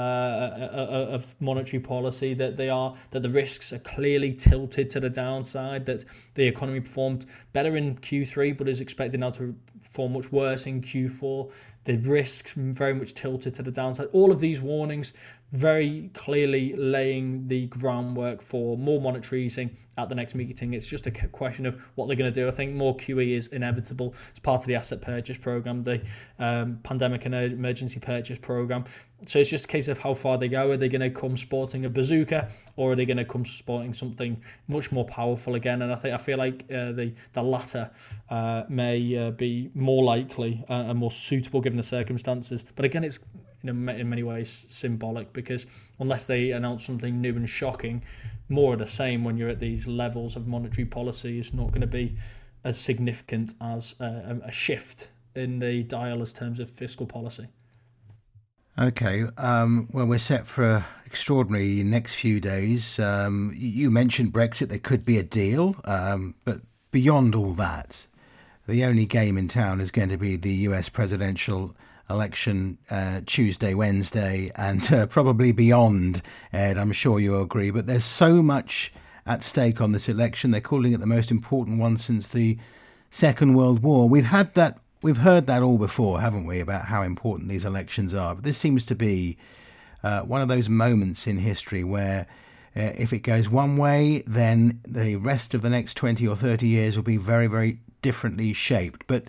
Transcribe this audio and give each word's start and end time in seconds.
uh, 0.74 1.14
of 1.14 1.36
monetary 1.40 1.80
policy, 1.80 2.34
that 2.34 2.58
they 2.58 2.68
are 2.68 2.96
that 3.12 3.22
the 3.22 3.30
risks 3.30 3.72
are 3.72 3.80
clearly 3.80 4.34
tilted 4.34 4.90
to 4.90 5.00
the 5.00 5.10
downside, 5.10 5.86
that 5.86 6.04
the 6.34 6.48
economy 6.48 6.80
performed 6.80 7.28
better 7.54 7.78
in 7.78 7.96
Q3, 7.98 8.58
but 8.58 8.68
is 8.68 8.82
expected 8.82 9.20
now 9.20 9.30
to 9.30 9.56
perform 9.84 10.14
much 10.14 10.32
worse 10.32 10.66
in 10.66 10.82
Q4, 10.82 11.52
the 11.86 11.98
risks 11.98 12.54
very 12.54 12.94
much 12.94 13.14
tilted 13.14 13.54
to 13.56 13.64
the 13.64 13.72
downside. 13.72 14.08
All 14.12 14.32
of 14.32 14.40
these 14.40 14.62
warnings 14.62 15.14
very 15.52 16.12
clearly 16.14 16.76
laying 16.76 17.48
the 17.48 17.66
groundwork 17.68 18.42
for 18.42 18.78
more 18.78 19.02
monetary 19.02 19.46
easing 19.46 19.76
at 19.98 20.08
the 20.08 20.16
next 20.16 20.36
meeting. 20.36 20.74
It's 20.74 20.88
just 20.88 21.08
a 21.08 21.12
question 21.12 21.66
of 21.66 21.82
what 21.96 22.08
they're 22.08 22.16
going 22.16 22.32
to 22.32 22.40
do. 22.40 22.48
I 22.48 22.52
think 22.52 22.76
more 22.76 22.96
QE 22.96 23.32
is 23.36 23.48
inevitable. 23.48 24.14
It's 24.30 24.40
part 24.40 24.62
of 24.62 24.68
the 24.68 24.76
asset 24.76 25.02
purchase 25.02 25.38
program, 25.38 25.84
the 25.84 26.02
um, 26.38 26.80
pandemic 26.84 27.26
and 27.26 27.34
emergency 27.34 28.00
purchase 28.00 28.38
program. 28.38 28.84
So 29.26 29.40
it's 29.40 29.50
just 29.50 29.66
a 29.66 29.68
case 29.68 29.90
of 29.90 30.00
how 30.00 30.14
far 30.14 30.38
they 30.38 30.48
go. 30.48 30.72
Are 30.72 30.78
they 30.78 30.88
going 30.88 31.02
to 31.02 31.10
come 31.10 31.36
sporting 31.36 31.86
a 31.86 31.90
bazooka, 31.90 32.50
or 32.78 32.94
are 32.94 32.96
they 32.96 33.06
going 33.06 33.18
to 33.18 33.26
come 33.26 33.44
sporting 33.44 33.94
something 33.94 34.42
much 34.68 34.92
more 34.92 35.06
powerful 35.06 35.56
again? 35.56 35.82
And 35.82 35.92
I 35.92 35.96
think 35.96 36.14
I 36.14 36.18
feel 36.18 36.38
like 36.38 36.64
uh, 36.72 36.94
the 36.94 37.14
the 37.34 37.44
latter 37.44 37.92
uh, 38.30 38.64
may 38.70 39.18
uh, 39.18 39.32
be 39.32 39.72
more 39.76 40.04
likely 40.04 40.64
uh, 40.70 40.86
and 40.88 40.98
more 40.98 41.12
suitable 41.12 41.60
given 41.60 41.78
the 41.78 41.84
circumstances. 41.84 42.64
But 42.76 42.86
again, 42.86 43.04
it's 43.04 43.20
in, 43.64 43.90
in 43.90 44.10
many 44.10 44.24
ways 44.24 44.66
symbolic 44.70 45.34
because 45.34 45.66
unless 46.00 46.26
they 46.26 46.52
announce 46.52 46.86
something 46.86 47.20
new 47.20 47.36
and 47.36 47.50
shocking, 47.50 48.04
more 48.48 48.74
of 48.74 48.80
the 48.80 48.88
same 48.88 49.24
when 49.24 49.38
you're 49.38 49.50
at 49.50 49.60
these 49.60 49.88
levels 49.88 50.36
of 50.36 50.48
monetary 50.48 50.86
policy 50.86 51.40
is 51.40 51.54
not 51.54 51.68
going 51.68 51.82
to 51.82 51.88
be 51.88 52.16
as 52.64 52.80
significant 52.80 53.54
as 53.62 53.96
a, 54.00 54.40
a 54.46 54.52
shift 54.52 55.10
in 55.36 55.60
the 55.60 55.84
dial 55.84 56.22
as 56.22 56.34
terms 56.34 56.60
of 56.60 56.70
fiscal 56.70 57.06
policy. 57.06 57.48
Okay, 58.80 59.26
um, 59.38 59.90
well, 59.92 60.06
we're 60.06 60.20
set 60.20 60.48
for 60.48 60.64
an 60.64 60.84
extraordinary 61.06 61.84
next 61.84 62.16
few 62.16 62.40
days. 62.40 62.98
Um, 62.98 63.52
you 63.54 63.92
mentioned 63.92 64.32
Brexit, 64.32 64.70
there 64.70 64.80
could 64.80 65.04
be 65.04 65.18
a 65.18 65.24
deal, 65.24 65.76
um, 65.84 66.34
but 66.46 66.62
beyond 66.90 67.36
all 67.36 67.52
that, 67.56 68.08
the 68.70 68.86
only 68.86 69.06
game 69.06 69.38
in 69.38 69.50
town 69.50 69.82
is 69.82 69.92
going 69.92 70.08
to 70.08 70.18
be 70.18 70.38
the 70.38 70.54
US 70.70 70.88
presidential 70.88 71.76
election 72.10 72.78
uh, 72.90 73.20
Tuesday, 73.26 73.74
Wednesday, 73.74 74.50
and 74.56 74.94
uh, 74.94 75.08
probably 75.08 75.52
beyond, 75.52 76.22
Ed. 76.54 76.78
I'm 76.78 76.94
sure 76.94 77.20
you 77.20 77.38
agree. 77.38 77.72
But 77.72 77.86
there's 77.86 78.06
so 78.06 78.42
much 78.42 78.94
at 79.26 79.44
stake 79.44 79.82
on 79.82 79.92
this 79.92 80.08
election. 80.08 80.52
They're 80.52 80.62
calling 80.62 80.94
it 80.94 81.02
the 81.02 81.06
most 81.06 81.32
important 81.32 81.80
one 81.80 81.98
since 81.98 82.28
the 82.28 82.58
Second 83.10 83.56
World 83.56 83.84
War. 83.84 84.08
We've 84.08 84.24
had 84.24 84.54
that. 84.54 84.80
We've 85.02 85.18
heard 85.18 85.48
that 85.48 85.64
all 85.64 85.78
before, 85.78 86.20
haven't 86.20 86.46
we, 86.46 86.60
about 86.60 86.86
how 86.86 87.04
important 87.04 87.48
these 87.48 87.64
elections 87.64 88.14
are? 88.14 88.36
But 88.36 88.44
this 88.44 88.58
seems 88.58 88.84
to 88.88 88.96
be 88.96 89.38
uh, 90.04 90.24
one 90.24 90.42
of 90.42 90.50
those 90.50 90.68
moments 90.68 91.26
in 91.26 91.38
history 91.38 91.86
where 91.86 92.28
uh, 92.76 92.92
if 92.98 93.14
it 93.14 93.20
goes 93.20 93.50
one 93.50 93.78
way, 93.78 94.24
then 94.28 94.82
the 94.86 95.16
rest 95.16 95.54
of 95.54 95.62
the 95.62 95.70
next 95.70 95.94
20 95.94 96.28
or 96.28 96.36
30 96.36 96.68
years 96.68 96.98
will 96.98 97.04
be 97.06 97.16
very, 97.16 97.48
very 97.48 97.80
differently 98.02 98.52
shaped. 98.52 99.06
But 99.08 99.24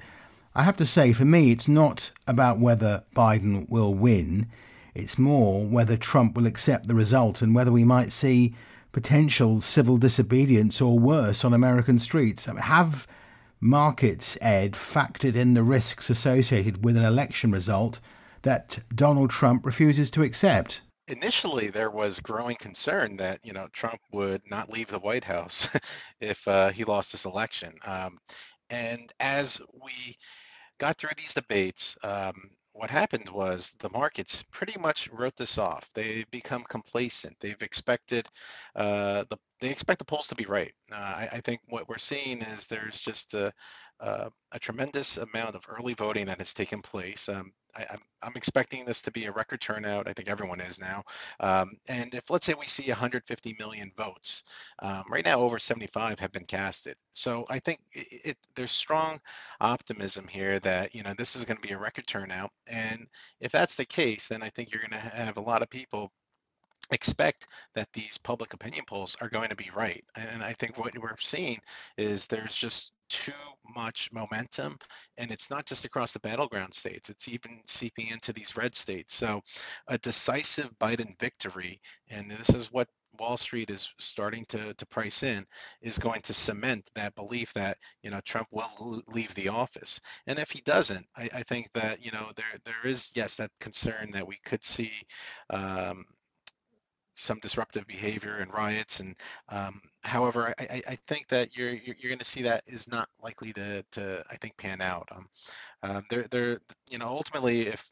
I 0.56 0.64
have 0.64 0.76
to 0.78 0.84
say, 0.84 1.12
for 1.12 1.24
me, 1.24 1.52
it's 1.52 1.68
not 1.68 2.10
about 2.26 2.58
whether 2.58 3.04
Biden 3.14 3.68
will 3.70 3.94
win. 3.94 4.48
It's 4.96 5.20
more 5.20 5.64
whether 5.64 5.96
Trump 5.96 6.34
will 6.34 6.46
accept 6.46 6.88
the 6.88 6.96
result 6.96 7.42
and 7.42 7.54
whether 7.54 7.70
we 7.70 7.84
might 7.84 8.10
see 8.10 8.56
potential 8.90 9.60
civil 9.60 9.98
disobedience 9.98 10.80
or 10.80 10.98
worse 10.98 11.44
on 11.44 11.54
American 11.54 12.00
streets. 12.00 12.46
have 12.46 13.06
markets, 13.60 14.38
Ed, 14.40 14.72
factored 14.72 15.36
in 15.36 15.54
the 15.54 15.62
risks 15.62 16.10
associated 16.10 16.84
with 16.84 16.96
an 16.96 17.04
election 17.04 17.50
result 17.50 18.00
that 18.42 18.78
Donald 18.94 19.30
Trump 19.30 19.66
refuses 19.66 20.10
to 20.12 20.22
accept? 20.22 20.82
Initially, 21.08 21.68
there 21.68 21.90
was 21.90 22.20
growing 22.20 22.56
concern 22.56 23.16
that 23.16 23.44
you 23.44 23.52
know 23.52 23.66
Trump 23.72 24.00
would 24.12 24.42
not 24.48 24.70
leave 24.70 24.86
the 24.86 24.98
White 24.98 25.24
House 25.24 25.68
if 26.20 26.46
uh, 26.46 26.70
he 26.70 26.84
lost 26.84 27.12
this 27.12 27.24
election. 27.24 27.72
Um, 27.84 28.18
and 28.70 29.12
as 29.18 29.60
we 29.82 30.16
got 30.78 30.96
through 30.96 31.10
these 31.16 31.34
debates, 31.34 31.98
um, 32.04 32.50
what 32.72 32.90
happened 32.90 33.28
was 33.28 33.72
the 33.80 33.90
markets 33.90 34.44
pretty 34.52 34.78
much 34.78 35.10
wrote 35.10 35.36
this 35.36 35.58
off. 35.58 35.90
They've 35.94 36.30
become 36.30 36.64
complacent. 36.68 37.36
They've 37.40 37.60
expected 37.60 38.28
uh, 38.76 39.24
the 39.28 39.36
they 39.60 39.68
expect 39.68 39.98
the 39.98 40.04
polls 40.04 40.28
to 40.28 40.34
be 40.34 40.46
right. 40.46 40.72
Uh, 40.90 40.96
I, 40.96 41.28
I, 41.32 41.40
think 41.40 41.60
what 41.68 41.88
we're 41.88 41.98
seeing 41.98 42.42
is 42.42 42.66
there's 42.66 42.98
just 42.98 43.34
a, 43.34 43.52
uh, 44.00 44.30
a 44.52 44.58
tremendous 44.58 45.18
amount 45.18 45.54
of 45.54 45.66
early 45.68 45.94
voting 45.94 46.26
that 46.26 46.38
has 46.38 46.54
taken 46.54 46.80
place. 46.80 47.28
Um, 47.28 47.52
I, 47.74 47.96
am 48.22 48.32
expecting 48.36 48.84
this 48.84 49.02
to 49.02 49.10
be 49.10 49.26
a 49.26 49.32
record 49.32 49.60
turnout. 49.60 50.08
I 50.08 50.12
think 50.12 50.28
everyone 50.28 50.60
is 50.60 50.80
now. 50.80 51.04
Um, 51.38 51.76
and 51.88 52.14
if 52.14 52.30
let's 52.30 52.46
say 52.46 52.54
we 52.58 52.66
see 52.66 52.88
150 52.88 53.56
million 53.58 53.92
votes, 53.96 54.44
um, 54.80 55.04
right 55.10 55.24
now 55.24 55.40
over 55.40 55.58
75 55.58 56.18
have 56.18 56.32
been 56.32 56.44
casted. 56.44 56.96
So 57.12 57.44
I 57.48 57.58
think 57.58 57.80
it, 57.92 58.20
it, 58.24 58.36
there's 58.56 58.72
strong 58.72 59.20
optimism 59.60 60.26
here 60.26 60.58
that 60.60 60.94
you 60.94 61.02
know 61.02 61.14
this 61.16 61.36
is 61.36 61.44
going 61.44 61.58
to 61.58 61.66
be 61.66 61.74
a 61.74 61.78
record 61.78 62.06
turnout. 62.06 62.50
And 62.66 63.06
if 63.40 63.52
that's 63.52 63.76
the 63.76 63.84
case, 63.84 64.28
then 64.28 64.42
I 64.42 64.50
think 64.50 64.72
you're 64.72 64.82
going 64.82 65.00
to 65.00 65.08
have 65.08 65.36
a 65.36 65.42
lot 65.42 65.62
of 65.62 65.70
people 65.70 66.10
expect 66.90 67.46
that 67.74 67.88
these 67.92 68.18
public 68.18 68.54
opinion 68.54 68.84
polls 68.86 69.16
are 69.20 69.28
going 69.28 69.50
to 69.50 69.56
be 69.56 69.70
right. 69.74 70.04
And 70.16 70.42
I 70.42 70.52
think 70.54 70.78
what 70.78 70.96
we're 70.98 71.16
seeing 71.20 71.58
is 71.96 72.26
there's 72.26 72.54
just 72.54 72.92
too 73.10 73.32
much 73.74 74.08
momentum 74.12 74.78
and 75.18 75.30
it's 75.32 75.50
not 75.50 75.66
just 75.66 75.84
across 75.84 76.12
the 76.12 76.20
battleground 76.20 76.72
states 76.72 77.10
it's 77.10 77.26
even 77.28 77.60
seeping 77.66 78.06
into 78.08 78.32
these 78.32 78.56
red 78.56 78.74
states 78.74 79.14
so 79.14 79.42
a 79.88 79.98
decisive 79.98 80.70
biden 80.80 81.18
victory 81.18 81.80
and 82.08 82.30
this 82.30 82.50
is 82.50 82.72
what 82.72 82.88
wall 83.18 83.36
street 83.36 83.68
is 83.68 83.88
starting 83.98 84.44
to, 84.46 84.72
to 84.74 84.86
price 84.86 85.24
in 85.24 85.44
is 85.82 85.98
going 85.98 86.20
to 86.20 86.32
cement 86.32 86.88
that 86.94 87.14
belief 87.16 87.52
that 87.52 87.76
you 88.02 88.10
know 88.10 88.20
trump 88.24 88.46
will 88.52 89.02
leave 89.08 89.34
the 89.34 89.48
office 89.48 90.00
and 90.28 90.38
if 90.38 90.50
he 90.50 90.60
doesn't 90.60 91.04
i, 91.16 91.28
I 91.34 91.42
think 91.42 91.68
that 91.74 92.04
you 92.04 92.12
know 92.12 92.30
there 92.36 92.60
there 92.64 92.90
is 92.90 93.10
yes 93.14 93.36
that 93.36 93.50
concern 93.58 94.10
that 94.12 94.26
we 94.26 94.38
could 94.44 94.62
see 94.62 94.92
um, 95.50 96.04
some 97.20 97.38
disruptive 97.40 97.86
behavior 97.86 98.36
and 98.36 98.52
riots. 98.52 99.00
And 99.00 99.14
um, 99.48 99.80
however, 100.02 100.54
I, 100.58 100.82
I, 100.88 100.98
think 101.06 101.28
that 101.28 101.56
you're 101.56 101.72
you're, 101.72 101.94
going 102.08 102.18
to 102.18 102.24
see 102.24 102.42
that 102.42 102.64
is 102.66 102.88
not 102.88 103.08
likely 103.22 103.52
to 103.52 103.84
to 103.92 104.24
I 104.30 104.36
think 104.36 104.56
pan 104.56 104.80
out. 104.80 105.08
Um, 105.12 105.26
um, 105.82 106.04
there 106.10 106.26
there 106.30 106.60
you 106.90 106.98
know 106.98 107.08
ultimately 107.08 107.68
if 107.68 107.86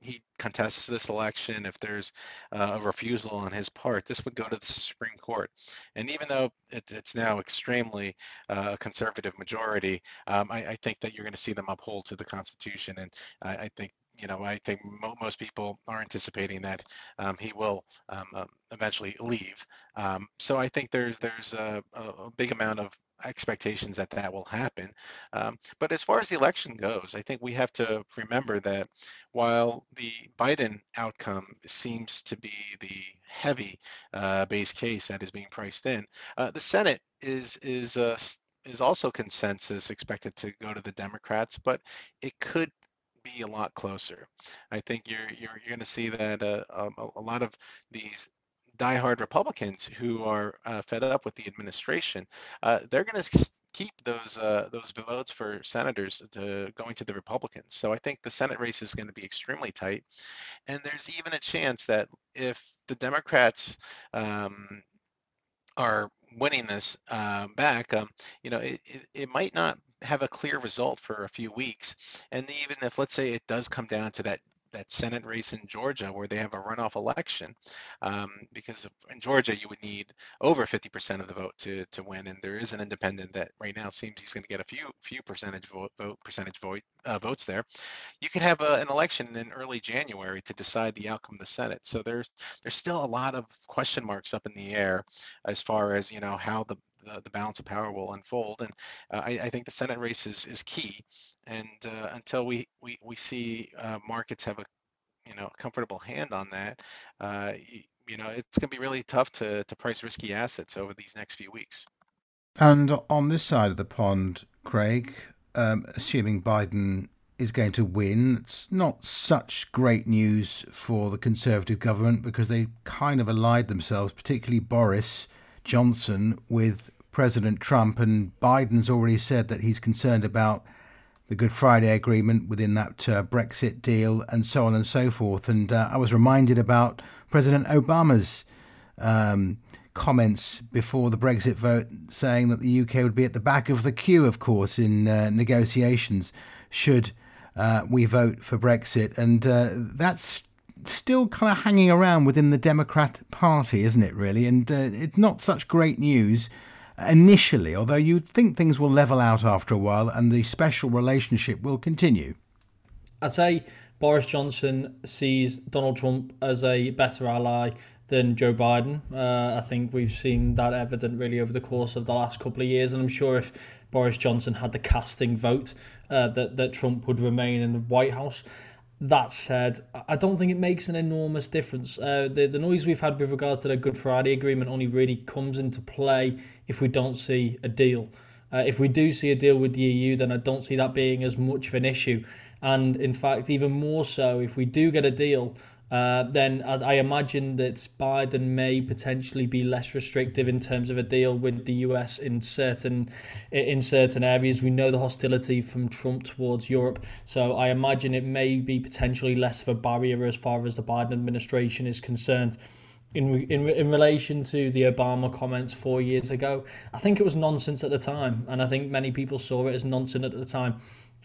he 0.00 0.22
contests 0.38 0.86
this 0.86 1.08
election, 1.08 1.66
if 1.66 1.78
there's 1.80 2.12
uh, 2.52 2.78
a 2.80 2.84
refusal 2.84 3.30
on 3.30 3.50
his 3.50 3.68
part, 3.68 4.04
this 4.06 4.24
would 4.24 4.34
go 4.34 4.44
to 4.44 4.58
the 4.58 4.66
Supreme 4.66 5.16
Court. 5.20 5.50
And 5.94 6.10
even 6.10 6.28
though 6.28 6.50
it, 6.70 6.84
it's 6.90 7.14
now 7.14 7.40
extremely 7.40 8.14
uh, 8.48 8.76
conservative 8.76 9.36
majority, 9.38 10.02
um, 10.26 10.48
I, 10.50 10.66
I, 10.66 10.76
think 10.76 11.00
that 11.00 11.14
you're 11.14 11.24
going 11.24 11.32
to 11.32 11.38
see 11.38 11.54
them 11.54 11.66
uphold 11.68 12.04
to 12.06 12.16
the 12.16 12.24
Constitution. 12.24 12.96
And 12.98 13.12
I, 13.42 13.56
I 13.56 13.70
think 13.76 13.92
you 14.18 14.26
know, 14.26 14.42
I 14.42 14.58
think 14.64 14.80
mo- 14.84 15.14
most 15.20 15.38
people 15.38 15.78
are 15.88 16.00
anticipating 16.00 16.62
that 16.62 16.82
um, 17.18 17.36
he 17.38 17.52
will 17.54 17.84
um, 18.08 18.24
um, 18.34 18.48
eventually 18.70 19.16
leave. 19.20 19.64
Um, 19.96 20.26
so 20.38 20.56
I 20.56 20.68
think 20.68 20.90
there's 20.90 21.18
there's 21.18 21.54
a, 21.54 21.82
a, 21.94 22.30
big 22.36 22.52
amount 22.52 22.80
of 22.80 22.92
expectations 23.24 23.96
that 23.96 24.10
that 24.10 24.32
will 24.32 24.44
happen. 24.44 24.90
Um, 25.32 25.58
but 25.78 25.92
as 25.92 26.02
far 26.02 26.20
as 26.20 26.28
the 26.28 26.36
election 26.36 26.76
goes, 26.76 27.14
I 27.14 27.22
think 27.22 27.40
we 27.42 27.52
have 27.54 27.72
to 27.74 28.04
remember 28.16 28.60
that 28.60 28.88
while 29.32 29.86
the 29.94 30.12
Biden 30.38 30.80
outcome 30.96 31.46
seems 31.66 32.22
to 32.24 32.36
be 32.36 32.52
the 32.80 33.02
heavy 33.26 33.78
uh, 34.12 34.44
base 34.46 34.72
case 34.72 35.08
that 35.08 35.22
is 35.22 35.30
being 35.30 35.48
priced 35.50 35.86
in, 35.86 36.04
uh, 36.36 36.50
the 36.50 36.60
Senate 36.60 37.00
is 37.22 37.56
is 37.58 37.96
uh, 37.96 38.18
is 38.66 38.80
also 38.80 39.10
consensus 39.10 39.90
expected 39.90 40.34
to 40.36 40.52
go 40.60 40.74
to 40.74 40.82
the 40.82 40.92
Democrats, 40.92 41.58
but 41.58 41.80
it 42.22 42.32
could 42.40 42.70
be 43.34 43.42
a 43.42 43.46
lot 43.46 43.74
closer. 43.74 44.28
I 44.70 44.80
think 44.80 45.08
you're 45.10 45.28
you're, 45.38 45.60
you're 45.60 45.68
going 45.68 45.80
to 45.80 45.84
see 45.84 46.08
that 46.10 46.42
uh, 46.42 46.64
um, 46.70 46.94
a, 46.98 47.20
a, 47.20 47.20
lot 47.20 47.42
of 47.42 47.52
these 47.90 48.28
diehard 48.76 49.20
Republicans 49.20 49.86
who 49.98 50.22
are 50.24 50.54
uh, 50.64 50.82
fed 50.82 51.02
up 51.02 51.24
with 51.24 51.34
the 51.34 51.46
administration, 51.46 52.26
uh, 52.62 52.80
they're 52.90 53.04
going 53.04 53.22
to 53.22 53.50
keep 53.72 53.92
those 54.04 54.38
uh, 54.38 54.68
those 54.72 54.92
votes 54.92 55.30
for 55.30 55.60
senators 55.62 56.22
to 56.32 56.72
going 56.76 56.94
to 56.94 57.04
the 57.04 57.14
Republicans. 57.14 57.74
So 57.74 57.92
I 57.92 57.98
think 57.98 58.22
the 58.22 58.30
Senate 58.30 58.60
race 58.60 58.82
is 58.82 58.94
going 58.94 59.08
to 59.08 59.12
be 59.12 59.24
extremely 59.24 59.72
tight, 59.72 60.04
and 60.66 60.80
there's 60.84 61.10
even 61.18 61.32
a 61.32 61.38
chance 61.38 61.86
that 61.86 62.08
if 62.34 62.62
the 62.88 62.94
Democrats 62.96 63.78
um, 64.12 64.82
are 65.76 66.10
winning 66.38 66.66
this 66.66 66.96
uh, 67.10 67.46
back, 67.56 67.94
um, 67.94 68.08
you 68.42 68.50
know, 68.50 68.58
it, 68.58 68.80
it, 68.84 69.06
it, 69.14 69.28
might 69.28 69.54
not 69.54 69.78
have 70.06 70.22
a 70.22 70.28
clear 70.28 70.58
result 70.58 71.00
for 71.00 71.24
a 71.24 71.28
few 71.28 71.50
weeks. 71.52 71.94
And 72.32 72.48
even 72.64 72.76
if, 72.82 72.98
let's 72.98 73.14
say, 73.14 73.32
it 73.32 73.46
does 73.46 73.68
come 73.68 73.86
down 73.86 74.10
to 74.12 74.22
that 74.24 74.40
that 74.72 74.90
Senate 74.90 75.24
race 75.24 75.52
in 75.54 75.60
Georgia 75.66 76.12
where 76.12 76.28
they 76.28 76.36
have 76.36 76.52
a 76.52 76.58
runoff 76.58 76.96
election, 76.96 77.54
um, 78.02 78.30
because 78.52 78.86
in 79.10 79.20
Georgia 79.20 79.56
you 79.56 79.68
would 79.68 79.82
need 79.82 80.12
over 80.40 80.66
50% 80.66 81.20
of 81.20 81.28
the 81.28 81.34
vote 81.34 81.54
to 81.58 81.84
to 81.92 82.02
win, 82.02 82.26
and 82.26 82.38
there 82.42 82.58
is 82.58 82.72
an 82.72 82.80
independent 82.80 83.32
that 83.32 83.52
right 83.58 83.74
now 83.74 83.88
seems 83.88 84.20
he's 84.20 84.34
going 84.34 84.42
to 84.42 84.48
get 84.48 84.60
a 84.60 84.64
few 84.64 84.90
few 85.02 85.22
percentage 85.22 85.66
vote, 85.66 85.92
vote 85.98 86.18
percentage 86.24 86.60
vote 86.60 86.82
uh, 87.04 87.18
votes 87.18 87.44
there. 87.44 87.64
You 88.20 88.28
could 88.28 88.42
have 88.42 88.60
a, 88.60 88.74
an 88.74 88.88
election 88.88 89.34
in 89.36 89.50
early 89.52 89.80
January 89.80 90.42
to 90.42 90.54
decide 90.54 90.94
the 90.94 91.08
outcome 91.08 91.36
of 91.36 91.40
the 91.40 91.46
Senate. 91.46 91.86
So 91.86 92.02
there's 92.02 92.30
there's 92.62 92.76
still 92.76 93.02
a 93.02 93.06
lot 93.06 93.34
of 93.34 93.46
question 93.68 94.04
marks 94.04 94.34
up 94.34 94.46
in 94.46 94.52
the 94.54 94.74
air 94.74 95.04
as 95.46 95.62
far 95.62 95.94
as 95.94 96.12
you 96.12 96.20
know 96.20 96.36
how 96.36 96.64
the 96.64 96.76
the, 97.06 97.20
the 97.22 97.30
balance 97.30 97.58
of 97.58 97.64
power 97.64 97.90
will 97.92 98.12
unfold. 98.12 98.60
And 98.60 98.70
uh, 99.12 99.22
I, 99.24 99.30
I, 99.44 99.50
think 99.50 99.64
the 99.64 99.70
Senate 99.70 99.98
race 99.98 100.26
is, 100.26 100.46
is 100.46 100.62
key. 100.62 101.04
And 101.46 101.68
uh, 101.86 102.10
until 102.12 102.44
we, 102.44 102.68
we, 102.82 102.98
we 103.02 103.16
see 103.16 103.70
uh, 103.78 103.98
markets 104.06 104.44
have 104.44 104.58
a 104.58 104.64
you 105.26 105.34
know 105.34 105.48
comfortable 105.58 105.98
hand 105.98 106.32
on 106.32 106.48
that, 106.50 106.80
uh, 107.20 107.52
you, 107.56 107.82
you 108.08 108.16
know 108.16 108.28
it's 108.28 108.58
going 108.58 108.70
to 108.70 108.76
be 108.76 108.80
really 108.80 109.02
tough 109.02 109.30
to, 109.32 109.64
to 109.64 109.76
price 109.76 110.02
risky 110.02 110.32
assets 110.32 110.76
over 110.76 110.92
these 110.94 111.14
next 111.16 111.34
few 111.34 111.50
weeks. 111.50 111.86
And 112.58 112.98
on 113.10 113.28
this 113.28 113.42
side 113.42 113.70
of 113.70 113.76
the 113.76 113.84
pond, 113.84 114.44
Craig, 114.64 115.12
um, 115.54 115.84
assuming 115.94 116.42
Biden 116.42 117.08
is 117.38 117.52
going 117.52 117.72
to 117.72 117.84
win. 117.84 118.38
It's 118.40 118.66
not 118.70 119.04
such 119.04 119.70
great 119.72 120.06
news 120.06 120.64
for 120.70 121.10
the 121.10 121.18
Conservative 121.18 121.78
government 121.78 122.22
because 122.22 122.48
they 122.48 122.68
kind 122.84 123.20
of 123.20 123.28
allied 123.28 123.68
themselves, 123.68 124.12
particularly 124.12 124.60
Boris 124.60 125.28
Johnson, 125.64 126.38
with 126.48 126.90
President 127.16 127.60
Trump. 127.60 127.98
And 127.98 128.38
Biden's 128.40 128.90
already 128.90 129.16
said 129.16 129.48
that 129.48 129.62
he's 129.62 129.80
concerned 129.80 130.22
about 130.22 130.66
the 131.28 131.34
Good 131.34 131.50
Friday 131.50 131.88
Agreement 131.88 132.46
within 132.46 132.74
that 132.74 133.08
uh, 133.08 133.22
Brexit 133.22 133.80
deal 133.80 134.22
and 134.28 134.44
so 134.44 134.66
on 134.66 134.74
and 134.74 134.86
so 134.86 135.10
forth. 135.10 135.48
And 135.48 135.72
uh, 135.72 135.88
I 135.90 135.96
was 135.96 136.12
reminded 136.12 136.58
about 136.58 137.00
President 137.30 137.66
Obama's. 137.68 138.44
Um, 138.98 139.58
comments 139.92 140.60
before 140.60 141.08
the 141.08 141.16
Brexit 141.16 141.54
vote 141.54 141.86
saying 142.10 142.48
that 142.48 142.60
the 142.60 142.80
UK 142.82 142.96
would 142.96 143.14
be 143.14 143.24
at 143.24 143.32
the 143.32 143.40
back 143.40 143.70
of 143.70 143.82
the 143.82 143.92
queue, 143.92 144.26
of 144.26 144.38
course, 144.38 144.78
in 144.78 145.08
uh, 145.08 145.30
negotiations 145.30 146.34
should 146.68 147.12
uh, 147.56 147.86
we 147.88 148.04
vote 148.04 148.42
for 148.42 148.58
Brexit. 148.58 149.16
And 149.16 149.46
uh, 149.46 149.70
that's 149.72 150.42
still 150.84 151.28
kind 151.28 151.50
of 151.50 151.64
hanging 151.64 151.90
around 151.90 152.26
within 152.26 152.50
the 152.50 152.58
Democrat 152.58 153.20
Party, 153.30 153.84
isn't 153.84 154.02
it, 154.02 154.14
really? 154.14 154.46
And 154.46 154.70
uh, 154.70 154.90
it's 154.92 155.16
not 155.16 155.40
such 155.40 155.66
great 155.66 155.98
news 155.98 156.50
initially, 156.98 157.74
although 157.74 157.96
you'd 157.96 158.28
think 158.28 158.56
things 158.56 158.80
will 158.80 158.90
level 158.90 159.20
out 159.20 159.44
after 159.44 159.74
a 159.74 159.78
while 159.78 160.08
and 160.08 160.32
the 160.32 160.42
special 160.42 160.90
relationship 160.90 161.62
will 161.62 161.78
continue. 161.78 162.34
I'd 163.22 163.32
say 163.32 163.64
Boris 163.98 164.26
Johnson 164.26 164.96
sees 165.04 165.58
Donald 165.58 165.96
Trump 165.96 166.32
as 166.42 166.64
a 166.64 166.90
better 166.90 167.26
ally 167.26 167.70
than 168.08 168.36
Joe 168.36 168.54
Biden. 168.54 169.00
Uh, 169.12 169.56
I 169.56 169.60
think 169.60 169.92
we've 169.92 170.10
seen 170.10 170.54
that 170.56 170.72
evident 170.72 171.18
really 171.18 171.40
over 171.40 171.52
the 171.52 171.60
course 171.60 171.96
of 171.96 172.04
the 172.04 172.14
last 172.14 172.38
couple 172.40 172.62
of 172.62 172.68
years, 172.68 172.92
and 172.92 173.02
I'm 173.02 173.08
sure 173.08 173.36
if 173.36 173.52
Boris 173.90 174.16
Johnson 174.16 174.54
had 174.54 174.72
the 174.72 174.78
casting 174.78 175.36
vote 175.36 175.74
uh, 176.10 176.28
that 176.28 176.56
that 176.56 176.72
Trump 176.72 177.06
would 177.08 177.20
remain 177.20 177.62
in 177.62 177.72
the 177.72 177.80
White 177.80 178.12
House. 178.12 178.44
That 179.00 179.30
said, 179.30 179.80
I 180.08 180.16
don't 180.16 180.38
think 180.38 180.50
it 180.50 180.58
makes 180.58 180.88
an 180.88 180.96
enormous 180.96 181.48
difference. 181.48 181.98
Uh, 181.98 182.28
the 182.32 182.46
the 182.46 182.58
noise 182.58 182.86
we've 182.86 183.00
had 183.00 183.18
with 183.18 183.30
regards 183.30 183.60
to 183.60 183.68
the 183.68 183.76
Good 183.76 183.96
Friday 183.96 184.32
Agreement 184.32 184.70
only 184.70 184.86
really 184.86 185.16
comes 185.16 185.58
into 185.58 185.82
play 185.82 186.38
if 186.66 186.80
we 186.80 186.88
don't 186.88 187.14
see 187.14 187.58
a 187.62 187.68
deal. 187.68 188.08
Uh, 188.50 188.64
if 188.66 188.80
we 188.80 188.88
do 188.88 189.12
see 189.12 189.32
a 189.32 189.34
deal 189.34 189.58
with 189.58 189.74
the 189.74 189.82
EU, 189.82 190.16
then 190.16 190.32
I 190.32 190.38
don't 190.38 190.62
see 190.62 190.76
that 190.76 190.94
being 190.94 191.24
as 191.24 191.36
much 191.36 191.68
of 191.68 191.74
an 191.74 191.84
issue. 191.84 192.24
And 192.62 192.96
in 192.96 193.12
fact, 193.12 193.50
even 193.50 193.70
more 193.70 194.04
so, 194.04 194.40
if 194.40 194.56
we 194.56 194.64
do 194.64 194.90
get 194.90 195.04
a 195.04 195.10
deal, 195.10 195.54
uh, 195.90 196.24
then 196.24 196.62
I, 196.66 196.74
I 196.74 196.92
imagine 196.94 197.56
that 197.56 197.76
Biden 197.98 198.42
may 198.48 198.80
potentially 198.80 199.46
be 199.46 199.62
less 199.62 199.94
restrictive 199.94 200.48
in 200.48 200.58
terms 200.58 200.90
of 200.90 200.98
a 200.98 201.02
deal 201.02 201.36
with 201.38 201.64
the 201.64 201.74
US 201.74 202.18
in 202.18 202.40
certain 202.40 203.08
in 203.52 203.80
certain 203.80 204.24
areas. 204.24 204.62
We 204.62 204.70
know 204.70 204.90
the 204.90 204.98
hostility 204.98 205.60
from 205.60 205.88
Trump 205.88 206.24
towards 206.24 206.68
Europe, 206.68 207.04
so 207.24 207.54
I 207.54 207.68
imagine 207.68 208.14
it 208.14 208.24
may 208.24 208.56
be 208.56 208.80
potentially 208.80 209.36
less 209.36 209.62
of 209.62 209.68
a 209.68 209.74
barrier 209.74 210.24
as 210.24 210.36
far 210.36 210.66
as 210.66 210.74
the 210.74 210.82
Biden 210.82 211.12
administration 211.12 211.86
is 211.86 212.00
concerned. 212.00 212.58
In, 213.14 213.44
in, 213.44 213.66
in 213.68 213.90
relation 213.90 214.42
to 214.44 214.68
the 214.68 214.82
Obama 214.82 215.32
comments 215.32 215.72
four 215.72 216.02
years 216.02 216.30
ago, 216.30 216.64
I 216.92 216.98
think 216.98 217.18
it 217.18 217.22
was 217.22 217.34
nonsense 217.34 217.82
at 217.82 217.90
the 217.90 217.98
time, 217.98 218.44
and 218.48 218.60
I 218.60 218.66
think 218.66 218.90
many 218.90 219.10
people 219.10 219.38
saw 219.38 219.68
it 219.68 219.74
as 219.74 219.86
nonsense 219.86 220.26
at 220.26 220.32
the 220.32 220.44
time 220.44 220.74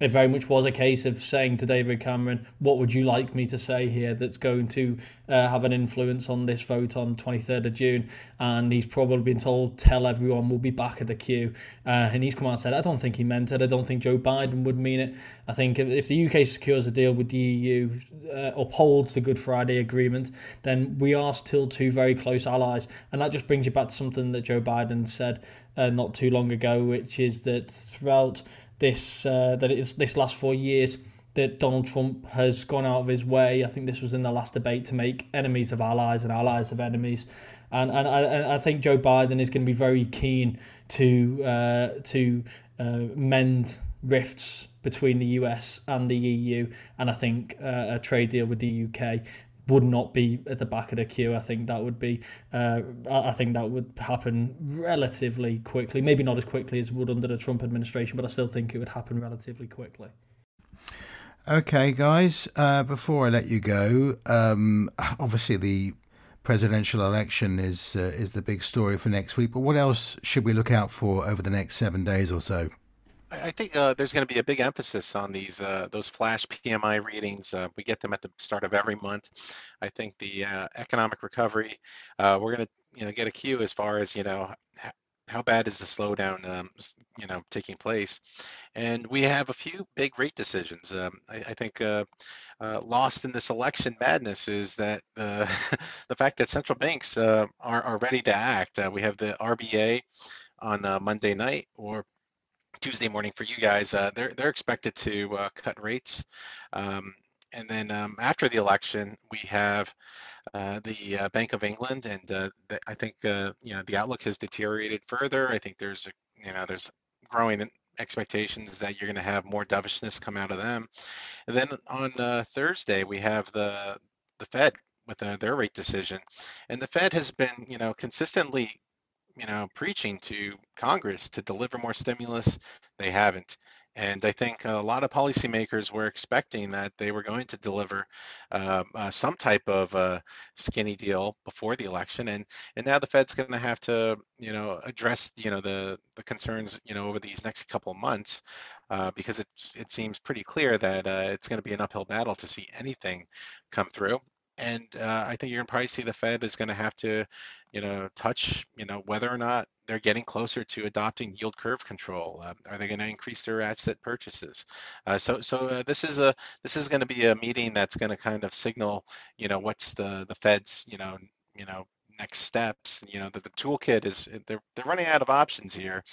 it 0.01 0.09
very 0.09 0.27
much 0.27 0.49
was 0.49 0.65
a 0.65 0.71
case 0.71 1.05
of 1.05 1.19
saying 1.19 1.57
to 1.57 1.65
David 1.67 1.99
Cameron, 1.99 2.47
"What 2.57 2.79
would 2.79 2.91
you 2.91 3.03
like 3.03 3.35
me 3.35 3.45
to 3.45 3.57
say 3.57 3.87
here 3.87 4.15
that's 4.15 4.35
going 4.35 4.67
to 4.69 4.97
uh, 5.29 5.47
have 5.47 5.63
an 5.63 5.71
influence 5.71 6.27
on 6.27 6.47
this 6.47 6.63
vote 6.63 6.97
on 6.97 7.15
23rd 7.15 7.67
of 7.67 7.73
June?" 7.75 8.09
And 8.39 8.71
he's 8.71 8.87
probably 8.87 9.21
been 9.21 9.37
told, 9.37 9.77
"Tell 9.77 10.07
everyone 10.07 10.49
we'll 10.49 10.57
be 10.57 10.71
back 10.71 11.01
at 11.01 11.07
the 11.07 11.13
queue." 11.13 11.53
Uh, 11.85 12.09
and 12.11 12.23
he's 12.23 12.33
come 12.33 12.47
out 12.47 12.53
and 12.53 12.59
said, 12.59 12.73
"I 12.73 12.81
don't 12.81 12.99
think 12.99 13.15
he 13.15 13.23
meant 13.23 13.51
it. 13.51 13.61
I 13.61 13.67
don't 13.67 13.85
think 13.85 14.01
Joe 14.01 14.17
Biden 14.17 14.63
would 14.63 14.77
mean 14.77 14.99
it. 14.99 15.15
I 15.47 15.53
think 15.53 15.77
if, 15.77 16.07
the 16.07 16.25
UK 16.25 16.47
secures 16.47 16.87
a 16.87 16.91
deal 16.91 17.13
with 17.13 17.29
the 17.29 17.37
EU, 17.37 17.91
uh, 18.33 18.51
upholds 18.57 19.13
the 19.13 19.21
Good 19.21 19.37
Friday 19.37 19.77
Agreement, 19.77 20.31
then 20.63 20.97
we 20.97 21.13
are 21.13 21.33
still 21.33 21.67
two 21.67 21.91
very 21.91 22.15
close 22.15 22.47
allies." 22.47 22.87
And 23.11 23.21
that 23.21 23.31
just 23.31 23.45
brings 23.45 23.67
you 23.67 23.71
back 23.71 23.89
to 23.89 23.93
something 23.93 24.31
that 24.31 24.41
Joe 24.41 24.61
Biden 24.61 25.07
said 25.07 25.41
uh, 25.77 25.91
not 25.91 26.15
too 26.15 26.31
long 26.31 26.51
ago, 26.51 26.83
which 26.83 27.19
is 27.19 27.41
that 27.41 27.69
throughout 27.69 28.41
this 28.81 29.25
uh, 29.25 29.55
that 29.57 29.71
it's 29.71 29.93
this 29.93 30.17
last 30.17 30.35
four 30.35 30.53
years 30.53 30.97
that 31.35 31.61
Donald 31.61 31.87
Trump 31.87 32.27
has 32.27 32.65
gone 32.65 32.85
out 32.85 32.99
of 32.99 33.07
his 33.07 33.23
way. 33.23 33.63
I 33.63 33.67
think 33.67 33.85
this 33.85 34.01
was 34.01 34.13
in 34.13 34.19
the 34.19 34.31
last 34.31 34.53
debate 34.53 34.83
to 34.85 34.95
make 34.95 35.27
enemies 35.33 35.71
of 35.71 35.79
allies 35.79 36.25
and 36.25 36.33
allies 36.33 36.73
of 36.73 36.81
enemies, 36.81 37.27
and 37.71 37.89
and 37.89 38.05
I, 38.07 38.55
I 38.55 38.57
think 38.57 38.81
Joe 38.81 38.97
Biden 38.97 39.39
is 39.39 39.49
going 39.49 39.65
to 39.65 39.69
be 39.69 39.77
very 39.77 40.03
keen 40.05 40.59
to 40.89 41.43
uh, 41.45 41.87
to 42.03 42.43
uh, 42.79 42.99
mend 43.15 43.77
rifts 44.03 44.67
between 44.81 45.19
the 45.19 45.27
US 45.39 45.81
and 45.87 46.09
the 46.09 46.17
EU, 46.17 46.67
and 46.97 47.09
I 47.09 47.13
think 47.13 47.55
uh, 47.61 47.85
a 47.89 47.99
trade 47.99 48.29
deal 48.29 48.47
with 48.47 48.59
the 48.59 48.87
UK 48.87 49.23
would 49.71 49.84
not 49.84 50.13
be 50.13 50.39
at 50.47 50.60
the 50.60 50.65
back 50.65 50.91
of 50.91 50.97
the 50.97 51.05
queue. 51.05 51.36
I 51.36 51.39
think 51.39 51.67
that 51.67 51.81
would 51.81 51.97
be, 51.97 52.21
uh, 52.53 52.81
I 53.10 53.31
think 53.31 53.53
that 53.55 53.69
would 53.69 53.91
happen 53.97 54.55
relatively 54.60 55.60
quickly. 55.60 56.01
Maybe 56.01 56.23
not 56.23 56.38
as 56.38 56.45
quickly 56.45 56.79
as 56.79 56.91
would 56.91 57.10
under 57.10 57.27
the 57.27 57.38
Trump 57.38 57.63
administration, 57.63 58.17
but 58.17 58.25
I 58.25 58.27
still 58.27 58.47
think 58.47 58.75
it 58.75 58.79
would 58.79 58.89
happen 58.89 59.19
relatively 59.19 59.67
quickly. 59.67 60.10
Okay, 61.47 61.91
guys. 61.91 62.47
Uh, 62.55 62.84
before 62.84 63.25
I 63.25 63.29
let 63.29 63.47
you 63.47 63.60
go, 63.60 64.17
um, 64.27 64.89
obviously 65.19 65.57
the 65.57 65.93
presidential 66.43 67.05
election 67.05 67.60
is 67.60 67.95
uh, 67.95 67.99
is 67.99 68.31
the 68.31 68.41
big 68.41 68.63
story 68.63 68.97
for 68.97 69.10
next 69.10 69.38
week. 69.38 69.51
But 69.51 69.62
what 69.62 69.75
else 69.75 70.17
should 70.21 70.45
we 70.45 70.53
look 70.53 70.71
out 70.71 70.91
for 70.91 71.27
over 71.27 71.41
the 71.41 71.49
next 71.49 71.77
seven 71.77 72.03
days 72.03 72.31
or 72.31 72.41
so? 72.41 72.69
I 73.31 73.51
think 73.51 73.75
uh, 73.75 73.93
there's 73.93 74.11
going 74.11 74.27
to 74.27 74.33
be 74.33 74.39
a 74.39 74.43
big 74.43 74.59
emphasis 74.59 75.15
on 75.15 75.31
these 75.31 75.61
uh, 75.61 75.87
those 75.91 76.09
flash 76.09 76.45
PMI 76.47 77.03
readings. 77.03 77.53
Uh, 77.53 77.69
we 77.77 77.83
get 77.83 78.01
them 78.01 78.13
at 78.13 78.21
the 78.21 78.29
start 78.37 78.63
of 78.63 78.73
every 78.73 78.95
month. 78.95 79.29
I 79.81 79.87
think 79.89 80.15
the 80.19 80.45
uh, 80.45 80.67
economic 80.75 81.23
recovery, 81.23 81.79
uh, 82.19 82.37
we're 82.41 82.55
going 82.55 82.65
to 82.65 82.99
you 82.99 83.05
know 83.05 83.11
get 83.13 83.27
a 83.27 83.31
cue 83.31 83.61
as 83.61 83.71
far 83.71 83.99
as 83.99 84.15
you 84.15 84.23
know 84.23 84.53
how 85.29 85.41
bad 85.41 85.65
is 85.67 85.79
the 85.79 85.85
slowdown 85.85 86.45
um, 86.49 86.69
you 87.17 87.27
know 87.27 87.41
taking 87.49 87.77
place, 87.77 88.19
and 88.75 89.07
we 89.07 89.21
have 89.21 89.49
a 89.49 89.53
few 89.53 89.87
big 89.95 90.19
rate 90.19 90.35
decisions. 90.35 90.91
Um, 90.91 91.13
I, 91.29 91.37
I, 91.37 91.53
think 91.53 91.79
uh, 91.79 92.03
lost 92.59 93.23
in 93.23 93.31
this 93.31 93.49
election 93.49 93.95
madness 94.01 94.49
is 94.49 94.75
that 94.75 95.01
the 95.15 95.47
fact 96.17 96.37
that 96.39 96.49
central 96.49 96.77
banks 96.77 97.15
are 97.17 97.49
are 97.61 97.97
ready 97.99 98.21
to 98.23 98.35
act. 98.35 98.77
we 98.91 99.01
have 99.01 99.15
the 99.15 99.37
RBA 99.39 100.01
on 100.59 100.81
Monday 101.01 101.33
night 101.33 101.67
or 101.75 102.03
Tuesday 102.79 103.10
morning 103.10 103.31
for 103.36 103.43
you 103.43 103.57
guys. 103.57 103.93
Uh, 103.93 104.12
they're 104.15 104.34
they're 104.36 104.49
expected 104.49 104.95
to 104.95 105.36
uh, 105.38 105.49
cut 105.55 105.81
rates, 105.81 106.23
um, 106.73 107.13
and 107.53 107.69
then 107.69 107.91
um, 107.91 108.15
after 108.19 108.47
the 108.47 108.57
election, 108.57 109.17
we 109.31 109.39
have 109.39 109.93
uh, 110.53 110.79
the 110.84 111.17
uh, 111.17 111.29
Bank 111.29 111.53
of 111.53 111.63
England, 111.63 112.05
and 112.05 112.31
uh, 112.31 112.49
the, 112.67 112.79
I 112.88 112.93
think 112.95 113.15
uh, 113.25 113.53
you 113.62 113.73
know 113.73 113.84
the 113.86 113.97
outlook 113.97 114.23
has 114.23 114.38
deteriorated 114.38 115.01
further. 115.07 115.49
I 115.49 115.60
think 115.60 115.77
there's 115.77 116.07
a, 116.07 116.12
you 116.47 116.53
know 116.53 116.65
there's 116.65 116.91
growing 117.29 117.69
expectations 117.99 118.79
that 118.79 118.99
you're 118.99 119.07
going 119.07 119.15
to 119.15 119.21
have 119.21 119.45
more 119.45 119.65
dovishness 119.65 120.19
come 120.19 120.38
out 120.38 120.51
of 120.51 120.57
them, 120.57 120.88
and 121.47 121.55
then 121.55 121.69
on 121.88 122.45
Thursday 122.45 123.03
we 123.03 123.19
have 123.19 123.51
the 123.51 123.97
the 124.39 124.45
Fed 124.45 124.73
with 125.07 125.17
their 125.39 125.55
rate 125.55 125.73
decision, 125.73 126.19
and 126.69 126.81
the 126.81 126.88
Fed 126.88 127.13
has 127.13 127.31
been 127.31 127.65
you 127.67 127.77
know 127.77 127.93
consistently 127.93 128.79
you 129.37 129.45
know, 129.47 129.67
preaching 129.75 130.19
to 130.19 130.55
Congress 130.75 131.29
to 131.29 131.41
deliver 131.41 131.77
more 131.77 131.93
stimulus. 131.93 132.57
They 132.99 133.11
haven't. 133.11 133.57
And 133.95 134.23
I 134.23 134.31
think 134.31 134.63
a 134.63 134.73
lot 134.73 135.03
of 135.03 135.09
policymakers 135.09 135.91
were 135.91 136.05
expecting 136.07 136.71
that 136.71 136.93
they 136.97 137.11
were 137.11 137.23
going 137.23 137.45
to 137.47 137.57
deliver 137.57 138.07
uh, 138.51 138.83
uh, 138.95 139.09
some 139.09 139.35
type 139.35 139.67
of 139.67 139.93
uh, 139.93 140.21
skinny 140.55 140.95
deal 140.95 141.35
before 141.43 141.75
the 141.75 141.83
election, 141.85 142.29
and 142.29 142.45
and 142.77 142.85
now 142.85 142.99
the 142.99 143.07
Fed's 143.07 143.33
going 143.33 143.51
to 143.51 143.57
have 143.57 143.81
to 143.81 144.17
you 144.39 144.53
know 144.53 144.79
address 144.85 145.29
you 145.35 145.51
know 145.51 145.59
the 145.59 145.99
the 146.15 146.23
concerns 146.23 146.79
you 146.85 146.95
know 146.95 147.09
over 147.09 147.19
these 147.19 147.43
next 147.43 147.67
couple 147.67 147.91
of 147.91 147.97
months, 147.97 148.41
uh, 148.89 149.11
because 149.11 149.39
it 149.39 149.47
it 149.75 149.91
seems 149.91 150.19
pretty 150.19 150.43
clear 150.43 150.77
that 150.77 151.05
uh, 151.05 151.27
it's 151.29 151.49
going 151.49 151.57
to 151.59 151.63
be 151.69 151.73
an 151.73 151.81
uphill 151.81 152.05
battle 152.05 152.35
to 152.35 152.47
see 152.47 152.69
anything 152.79 153.27
come 153.71 153.89
through 153.93 154.21
and 154.57 154.83
uh, 154.99 155.25
I 155.27 155.35
think 155.35 155.51
you're 155.51 155.61
to 155.61 155.65
probably 155.65 155.87
see 155.87 156.03
the 156.03 156.13
Fed 156.13 156.43
is 156.43 156.55
to 156.67 156.73
have 156.73 156.95
to, 156.97 157.25
you 157.71 157.81
know, 157.81 158.09
touch, 158.15 158.65
you 158.75 158.85
know, 158.85 159.01
whether 159.05 159.29
or 159.29 159.37
not 159.37 159.67
they're 159.87 159.99
getting 159.99 160.23
closer 160.23 160.63
to 160.63 160.85
adopting 160.85 161.35
yield 161.39 161.57
curve 161.57 161.83
control. 161.83 162.41
Uh, 162.45 162.53
are 162.69 162.77
they 162.77 162.87
going 162.87 162.99
to 162.99 163.07
increase 163.07 163.43
their 163.43 163.61
asset 163.61 164.01
purchases? 164.01 164.65
Uh, 165.07 165.17
so, 165.17 165.41
so 165.41 165.57
uh, 165.67 165.83
this 165.87 166.03
is 166.03 166.19
a 166.19 166.33
this 166.63 166.77
is 166.77 166.87
going 166.87 167.01
to 167.01 167.05
be 167.05 167.25
a 167.25 167.35
meeting 167.35 167.73
that's 167.73 167.95
going 167.95 168.09
to 168.09 168.17
kind 168.17 168.43
of 168.43 168.53
signal, 168.53 169.05
you 169.37 169.47
know, 169.47 169.59
what's 169.59 169.93
the 169.93 170.25
the 170.27 170.35
Fed's, 170.35 170.85
you 170.87 170.97
know, 170.97 171.17
you 171.55 171.65
know, 171.65 171.85
next 172.19 172.39
steps. 172.39 173.03
You 173.07 173.19
know, 173.19 173.29
the, 173.33 173.39
the 173.39 173.49
toolkit 173.51 174.05
is 174.05 174.29
they're 174.47 174.61
they're 174.75 174.85
running 174.85 175.07
out 175.07 175.21
of 175.21 175.29
options 175.29 175.73
here, 175.73 176.03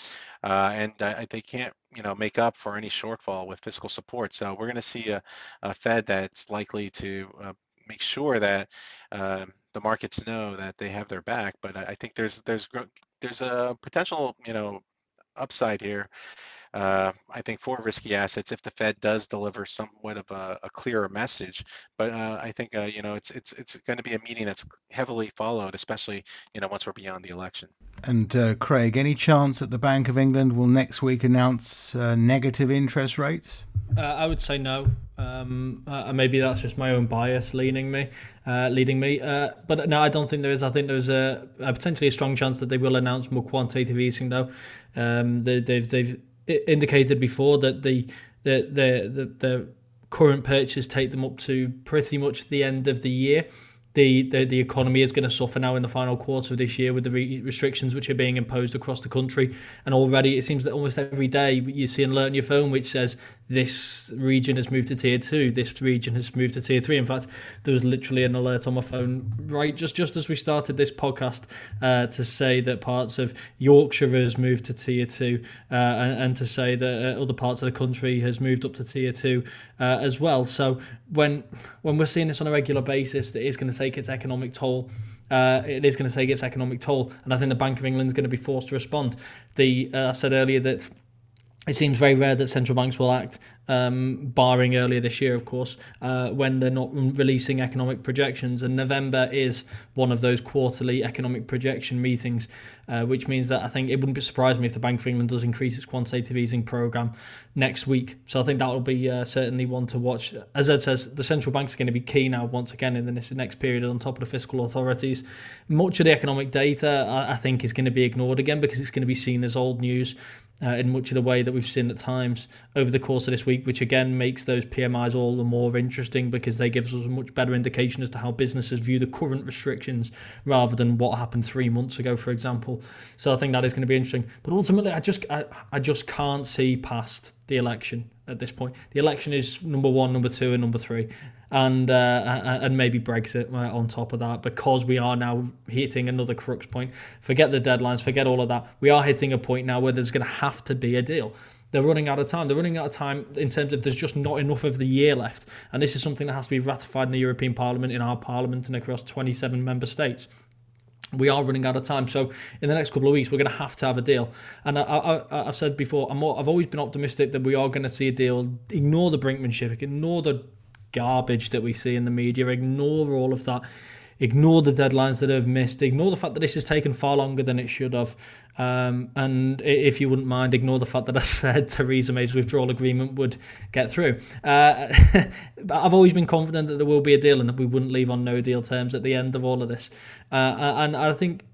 uh, 0.42 0.72
and 0.74 0.92
uh, 1.01 1.27
they 1.31 1.40
can't 1.40 1.72
you 1.94 2.03
know 2.03 2.14
make 2.14 2.38
up 2.38 2.57
for 2.57 2.77
any 2.77 2.88
shortfall 2.88 3.46
with 3.46 3.61
fiscal 3.61 3.88
support. 3.88 4.35
So 4.35 4.53
we're 4.53 4.66
going 4.66 4.77
to 4.77 4.83
see 4.83 5.11
a, 5.11 5.22
a, 5.62 5.74
Fed 5.74 6.07
that's 6.07 6.51
likely 6.51 6.90
to 6.90 7.29
uh, 7.42 7.53
make 7.88 8.03
sure 8.03 8.38
that 8.38 8.68
um, 9.12 9.53
the 9.74 9.81
markets 9.81 10.27
know 10.27 10.57
that 10.57 10.77
they 10.79 10.88
have 10.88 11.09
their 11.09 11.22
back. 11.22 11.55
But 11.62 11.77
I, 11.77 11.83
I 11.85 11.94
think 11.94 12.14
there's 12.14 12.42
there's 12.42 12.68
there's 13.20 13.42
a 13.42 13.77
potential 13.83 14.37
you 14.46 14.53
know 14.53 14.81
upside 15.37 15.81
here 15.81 16.09
uh, 16.74 17.12
I 17.31 17.42
think 17.42 17.61
for 17.61 17.81
risky 17.83 18.14
assets 18.14 18.52
if 18.52 18.62
the 18.62 18.70
Fed 18.72 19.00
does 19.00 19.26
deliver 19.26 19.66
somewhat 19.66 20.16
of 20.16 20.31
a, 20.31 20.59
a 20.62 20.70
clearer 20.70 21.09
message. 21.09 21.64
But 21.96 22.12
uh, 22.12 22.38
I 22.42 22.52
think 22.52 22.74
uh, 22.74 22.83
you 22.83 23.02
know 23.02 23.14
it's 23.14 23.31
it's 23.31 23.52
it's 23.52 23.76
going 23.76 23.96
to 23.96 24.02
be 24.02 24.14
a 24.14 24.18
meeting 24.20 24.46
that's 24.46 24.64
heavily 24.90 25.31
followed, 25.37 25.74
especially 25.74 26.24
you 26.54 26.61
know 26.61 26.68
once 26.68 26.87
we're 26.87 26.92
beyond 26.92 27.24
the 27.24 27.31
election. 27.31 27.68
And 28.04 28.35
uh, 28.37 28.54
Craig, 28.57 28.96
any 28.96 29.14
chance 29.14 29.59
that 29.59 29.70
the 29.70 29.78
Bank 29.78 30.09
of 30.09 30.16
England 30.16 30.54
will 30.54 30.66
next 30.66 31.02
week 31.02 31.24
announce 31.24 31.94
uh, 31.94 32.14
negative 32.14 32.70
interest 32.70 33.18
rates? 33.18 33.64
Uh, 33.96 34.02
I 34.02 34.26
would 34.26 34.40
say 34.40 34.59
no. 34.59 34.90
Um, 35.16 35.83
uh, 35.87 36.12
maybe 36.12 36.38
that's 36.38 36.62
just 36.62 36.78
my 36.78 36.92
own 36.92 37.07
bias 37.07 37.54
leaning 37.54 37.90
me, 37.90 38.09
uh, 38.46 38.68
leading 38.68 39.00
me. 39.00 39.20
Uh, 39.20 39.50
but 39.66 39.88
no, 39.88 40.00
I 40.00 40.09
don't 40.09 40.31
think 40.31 40.42
there 40.42 40.52
is. 40.52 40.62
I 40.62 40.70
think 40.70 40.87
there's 40.87 41.09
a, 41.09 41.48
a, 41.59 41.72
potentially 41.72 42.07
a 42.07 42.12
strong 42.12 42.37
chance 42.37 42.59
that 42.59 42.68
they 42.68 42.78
will 42.78 42.94
announce 42.94 43.33
more 43.33 43.42
quantitative 43.42 43.98
easing. 43.98 44.28
Though 44.28 44.50
um, 44.94 45.42
they, 45.42 45.59
they've 45.59 45.88
they've 45.88 46.20
indicated 46.49 47.21
before 47.21 47.59
that 47.59 47.83
the 47.83 48.09
the 48.43 48.63
the 48.63 49.09
the, 49.09 49.25
the 49.39 49.69
current 50.11 50.43
purchase 50.45 50.87
take 50.87 51.11
them 51.11 51.25
up 51.25 51.37
to 51.37 51.69
pretty 51.85 52.17
much 52.17 52.49
the 52.49 52.65
end 52.65 52.89
of 52.89 53.03
the 53.03 53.11
year 53.11 53.45
the, 53.99 54.23
the, 54.31 54.45
the 54.45 54.61
economy 54.61 55.03
is 55.03 55.11
going 55.11 55.25
to 55.25 55.31
suffer 55.31 55.59
now 55.59 55.75
in 55.75 55.83
the 55.83 55.89
final 55.89 56.17
quarter 56.17 56.55
of 56.55 56.59
this 56.59 56.79
year 56.79 56.93
with 56.93 57.03
the 57.03 57.11
re- 57.11 57.41
restrictions 57.41 57.97
which 57.97 58.09
are 58.09 58.15
being 58.15 58.37
imposed 58.37 58.77
across 58.77 59.01
the 59.01 59.09
country. 59.09 59.53
And 59.87 59.95
already 59.95 60.39
it 60.39 60.43
seems 60.43 60.63
that 60.65 60.73
almost 60.73 60.99
every 60.99 61.27
day 61.27 61.55
you 61.55 61.89
see 61.89 62.05
an 62.05 62.13
alert 62.13 62.27
on 62.27 62.35
your 62.35 62.45
phone 62.45 62.71
which 62.71 62.85
says 62.85 63.17
this 63.49 64.13
region 64.17 64.57
has 64.57 64.71
moved 64.71 64.89
to 64.89 64.95
tier 64.95 65.19
two, 65.19 65.51
this 65.51 65.81
region 65.81 66.15
has 66.15 66.37
moved 66.37 66.55
to 66.55 66.61
tier 66.61 66.81
three. 66.81 66.97
In 66.97 67.07
fact, 67.07 67.27
there 67.65 67.73
was 67.73 67.85
literally 67.85 68.25
an 68.25 68.35
alert 68.35 68.67
on 68.67 68.75
my 68.75 68.81
phone 68.81 69.33
right 69.47 69.75
just, 69.75 69.97
just 69.97 70.17
as 70.17 70.29
we 70.29 70.37
started 70.37 70.77
this 70.77 70.91
podcast 70.91 71.45
uh, 71.81 72.07
to 72.09 72.25
say 72.25 72.61
that 72.61 72.81
parts 72.81 73.19
of 73.19 73.35
Yorkshire 73.59 74.09
has 74.09 74.37
moved 74.37 74.67
to 74.67 74.75
tier 74.75 75.07
two 75.07 75.43
uh, 75.71 75.75
and, 75.75 76.23
and, 76.23 76.37
to 76.37 76.47
say 76.47 76.75
that 76.75 77.17
uh, 77.17 77.23
other 77.23 77.33
parts 77.33 77.63
of 77.63 77.73
the 77.73 77.77
country 77.77 78.21
has 78.21 78.41
moved 78.41 78.65
up 78.65 78.75
to 78.75 78.85
tier 78.85 79.13
two 79.13 79.43
uh, 79.81 79.99
as 80.01 80.21
well. 80.21 80.45
So 80.45 80.79
when 81.13 81.43
when 81.83 81.97
we're 81.97 82.07
seeing 82.07 82.29
this 82.29 82.41
on 82.41 82.47
a 82.47 82.51
regular 82.51 82.83
basis, 82.83 83.35
it 83.35 83.43
is 83.43 83.57
going 83.57 83.73
to 83.73 83.77
take 83.77 83.97
its 83.97 84.09
economic 84.09 84.53
toll. 84.53 84.91
Uh, 85.31 85.63
it 85.67 85.85
is 85.85 85.97
going 85.97 86.09
to 86.09 86.15
take 86.15 86.31
its 86.31 86.43
economic 86.43 86.81
toll, 86.81 87.13
and 87.25 87.35
I 87.35 87.37
think 87.37 87.51
the 87.51 87.55
Bank 87.55 87.79
of 87.79 87.85
England 87.85 88.09
is 88.09 88.13
going 88.15 88.25
to 88.25 88.31
be 88.31 88.37
forced 88.37 88.69
to 88.69 88.75
respond. 88.75 89.17
The 89.57 89.91
uh, 89.93 90.09
I 90.09 90.13
said 90.13 90.33
earlier 90.33 90.61
that 90.61 90.89
it 91.68 91.76
seems 91.76 91.98
very 91.98 92.14
rare 92.14 92.35
that 92.35 92.48
central 92.48 92.74
banks 92.74 92.98
will 92.98 93.12
act, 93.12 93.38
um, 93.68 94.28
barring 94.35 94.76
earlier 94.76 95.00
this 95.00 95.20
year, 95.20 95.35
of 95.35 95.44
course, 95.44 95.76
uh, 96.02 96.31
when 96.31 96.59
they're 96.59 96.70
not 96.70 96.90
releasing 96.92 97.61
economic 97.61 98.02
projections. 98.02 98.62
And 98.62 98.76
November 98.76 99.28
is 99.31 99.64
one 99.94 100.11
of 100.11 100.20
those 100.20 100.40
quarterly 100.40 101.04
economic 101.04 101.46
projection 101.46 102.00
meetings, 102.00 102.48
uh, 102.88 103.04
which 103.04 103.28
means 103.28 103.48
that 103.48 103.62
I 103.62 103.68
think 103.68 103.90
it 103.90 103.96
wouldn't 103.96 104.14
be 104.14 104.20
surprised 104.20 104.61
me 104.61 104.66
if 104.66 104.74
the 104.74 104.81
Bank 104.81 105.00
of 105.00 105.07
England 105.07 105.28
does 105.28 105.44
increase 105.44 105.76
its 105.76 105.87
quantitative 105.87 106.37
easing 106.37 106.62
program 106.62 107.12
next 107.54 107.87
week. 107.87 108.16
So 108.26 108.40
I 108.40 108.42
think 108.42 108.59
that 108.59 108.68
will 108.68 108.81
be 108.81 109.11
uh, 109.11 109.24
certainly 109.24 109.66
one 109.66 109.87
to 109.88 109.98
watch. 109.98 110.35
As 110.54 110.70
Ed 110.70 110.83
says, 110.83 111.12
the 111.14 111.24
central 111.24 111.52
banks 111.52 111.74
are 111.74 111.78
going 111.78 111.87
to 111.87 111.92
be 111.92 112.00
key 112.00 112.28
now 112.28 112.46
once 112.46 112.72
again 112.72 112.96
in 112.96 113.07
the 113.07 113.35
next 113.35 113.57
period 113.57 113.85
on 113.85 113.98
top 113.98 114.16
of 114.16 114.20
the 114.20 114.26
fiscal 114.26 114.64
authorities. 114.64 115.24
Much 115.68 116.00
of 116.00 116.04
the 116.04 116.12
economic 116.12 116.50
data, 116.50 117.07
I, 117.09 117.33
I 117.33 117.37
think, 117.37 117.64
is 117.64 117.72
going 117.72 117.85
to 117.85 117.90
be 117.90 118.04
ignored 118.04 118.38
again 118.38 118.61
because 118.61 118.81
it's 118.81 118.90
going 118.90 119.02
to 119.02 119.07
be 119.07 119.14
seen 119.14 119.44
as 119.44 119.57
old 119.57 119.81
news 119.81 120.14
uh, 120.62 120.70
in 120.70 120.90
much 120.90 121.11
of 121.11 121.14
the 121.14 121.22
way 121.22 121.42
that 121.42 121.52
we've 121.52 121.66
seen 121.66 121.90
at 121.90 121.96
times 121.96 122.48
over 122.74 122.90
the 122.90 122.98
course 122.98 123.28
of 123.28 123.33
this 123.33 123.46
week, 123.46 123.58
which 123.66 123.81
again 123.81 124.16
makes 124.16 124.44
those 124.44 124.64
PMIs 124.66 125.14
all 125.14 125.37
the 125.37 125.44
more 125.44 125.77
interesting 125.77 126.31
because 126.31 126.59
they 126.59 126.71
give 126.71 126.87
us 126.87 126.92
a 126.92 127.09
much 127.09 127.35
better 127.35 127.55
indication 127.55 128.03
as 128.03 128.11
to 128.11 128.18
how 128.18 128.33
businesses 128.33 128.81
view 128.81 128.99
the 128.99 129.07
current 129.07 129.47
restrictions 129.47 130.12
rather 130.44 130.77
than 130.77 130.99
what 130.99 131.18
happened 131.18 131.44
three 131.44 131.68
months 131.68 131.99
ago, 131.99 132.16
for 132.16 132.31
example. 132.31 132.83
So 133.16 133.33
I 133.33 133.37
think 133.37 133.53
that 133.53 133.64
is 133.64 133.73
going 133.73 133.83
to 133.83 133.87
be 133.87 133.97
interesting. 133.97 134.27
But 134.42 134.53
ultimately, 134.53 134.92
I 134.92 135.01
just 135.01 135.25
I, 135.31 135.44
I 135.73 135.81
just 135.81 136.07
can't 136.07 136.44
see 136.44 136.77
past 136.77 137.33
the 137.47 137.57
election 137.57 138.11
at 138.27 138.38
this 138.38 138.53
point. 138.53 138.75
The 138.90 139.01
election 139.01 139.33
is 139.33 139.62
number 139.62 139.88
one, 139.88 140.12
number 140.12 140.29
two, 140.29 140.53
and 140.53 140.61
number 140.61 140.79
three 140.79 141.09
and 141.51 141.90
uh, 141.90 142.59
and 142.61 142.77
maybe 142.77 143.01
Brexit 143.01 143.53
uh, 143.53 143.75
on 143.75 143.88
top 143.88 144.12
of 144.12 144.21
that 144.21 144.42
because 144.42 144.85
we 144.85 144.99
are 144.99 145.16
now 145.16 145.42
hitting 145.68 146.09
another 146.09 146.35
crux 146.35 146.66
point. 146.66 146.92
Forget 147.21 147.51
the 147.51 147.61
deadlines, 147.61 148.03
forget 148.03 148.27
all 148.27 148.40
of 148.40 148.49
that. 148.49 148.66
We 148.81 148.90
are 148.90 149.03
hitting 149.03 149.33
a 149.33 149.38
point 149.38 149.66
now 149.66 149.81
where 149.81 149.92
there's 149.92 150.11
going 150.11 150.25
to 150.25 150.31
have 150.31 150.62
to 150.64 150.75
be 150.75 150.97
a 150.97 151.03
deal. 151.03 151.33
They're 151.70 151.83
running 151.83 152.09
out 152.09 152.18
of 152.18 152.26
time. 152.26 152.48
They're 152.48 152.57
running 152.57 152.78
out 152.78 152.87
of 152.87 152.92
time 152.92 153.26
in 153.37 153.48
terms 153.48 153.72
of 153.72 153.83
there's 153.83 153.96
just 153.96 154.16
not 154.16 154.37
enough 154.37 154.64
of 154.64 154.78
the 154.78 154.87
year 154.87 155.14
left. 155.14 155.46
And 155.72 155.83
this 155.83 155.94
is 155.96 156.02
something 156.02 156.26
that 156.26 156.33
has 156.33 156.46
to 156.46 156.50
be 156.50 156.61
ratified 156.61 157.09
in 157.09 157.12
the 157.12 157.18
European 157.18 157.54
Parliament, 157.54 157.92
in 157.92 158.00
our 158.00 158.16
Parliament, 158.16 158.68
and 158.68 158.76
across 158.76 159.02
27 159.02 159.62
member 159.62 159.87
states 159.87 160.28
we 161.12 161.28
are 161.28 161.42
running 161.42 161.64
out 161.64 161.76
of 161.76 161.85
time. 161.85 162.07
So 162.07 162.31
in 162.61 162.68
the 162.68 162.74
next 162.74 162.92
couple 162.92 163.09
of 163.09 163.12
weeks, 163.12 163.31
we're 163.31 163.38
going 163.38 163.50
to 163.50 163.57
have 163.57 163.76
to 163.76 163.87
have 163.87 163.96
a 163.96 164.02
deal. 164.02 164.31
And 164.64 164.78
I, 164.78 165.22
have 165.31 165.57
said 165.57 165.76
before, 165.76 166.11
i 166.11 166.14
have 166.14 166.48
always 166.48 166.66
been 166.66 166.81
optimistic 166.81 167.33
that 167.33 167.42
we 167.42 167.54
are 167.54 167.68
going 167.68 167.83
to 167.83 167.88
see 167.88 168.09
a 168.09 168.12
deal. 168.12 168.52
Ignore 168.70 169.11
the 169.11 169.18
brinkmanship, 169.18 169.83
ignore 169.83 170.22
the 170.22 170.44
garbage 170.92 171.50
that 171.50 171.62
we 171.62 171.72
see 171.72 171.96
in 171.96 172.04
the 172.04 172.11
media. 172.11 172.46
Ignore 172.48 173.12
all 173.12 173.33
of 173.33 173.44
that. 173.44 173.62
Ignore 174.20 174.62
the 174.62 174.72
deadlines 174.72 175.20
that 175.20 175.31
have 175.31 175.46
missed. 175.46 175.83
Ignore 175.83 176.11
the 176.11 176.16
fact 176.16 176.35
that 176.35 176.40
this 176.40 176.54
has 176.54 176.64
taken 176.64 176.92
far 176.92 177.16
longer 177.16 177.42
than 177.42 177.59
it 177.59 177.68
should 177.68 177.94
have. 177.94 178.16
Um, 178.57 179.11
and 179.14 179.61
if 179.62 180.00
you 180.00 180.09
wouldn't 180.09 180.26
mind, 180.26 180.54
ignore 180.54 180.78
the 180.78 180.87
fact 180.87 181.07
that 181.07 181.16
I 181.16 181.20
said 181.40 181.68
Theresa 181.68 182.12
May's 182.12 182.35
withdrawal 182.35 182.70
agreement 182.70 183.14
would 183.14 183.37
get 183.72 183.90
through. 183.90 184.18
Uh, 184.42 184.88
I've 185.70 185.94
always 185.94 186.12
been 186.12 186.26
confident 186.26 186.68
that 186.68 186.76
there 186.76 186.87
will 186.87 187.00
be 187.00 187.14
a 187.14 187.20
deal 187.20 187.40
and 187.40 187.48
that 187.48 187.57
we 187.57 187.66
wouldn't 187.66 187.92
leave 187.92 188.11
on 188.11 188.24
no 188.24 188.40
deal 188.40 188.62
terms 188.62 188.94
at 188.94 189.02
the 189.02 189.14
end 189.14 189.37
of 189.37 189.44
all 189.44 189.62
of 189.62 189.68
this. 189.68 189.90
Uh, 190.33 190.74
and 190.76 190.96
I 190.96 191.12
think, 191.12 191.44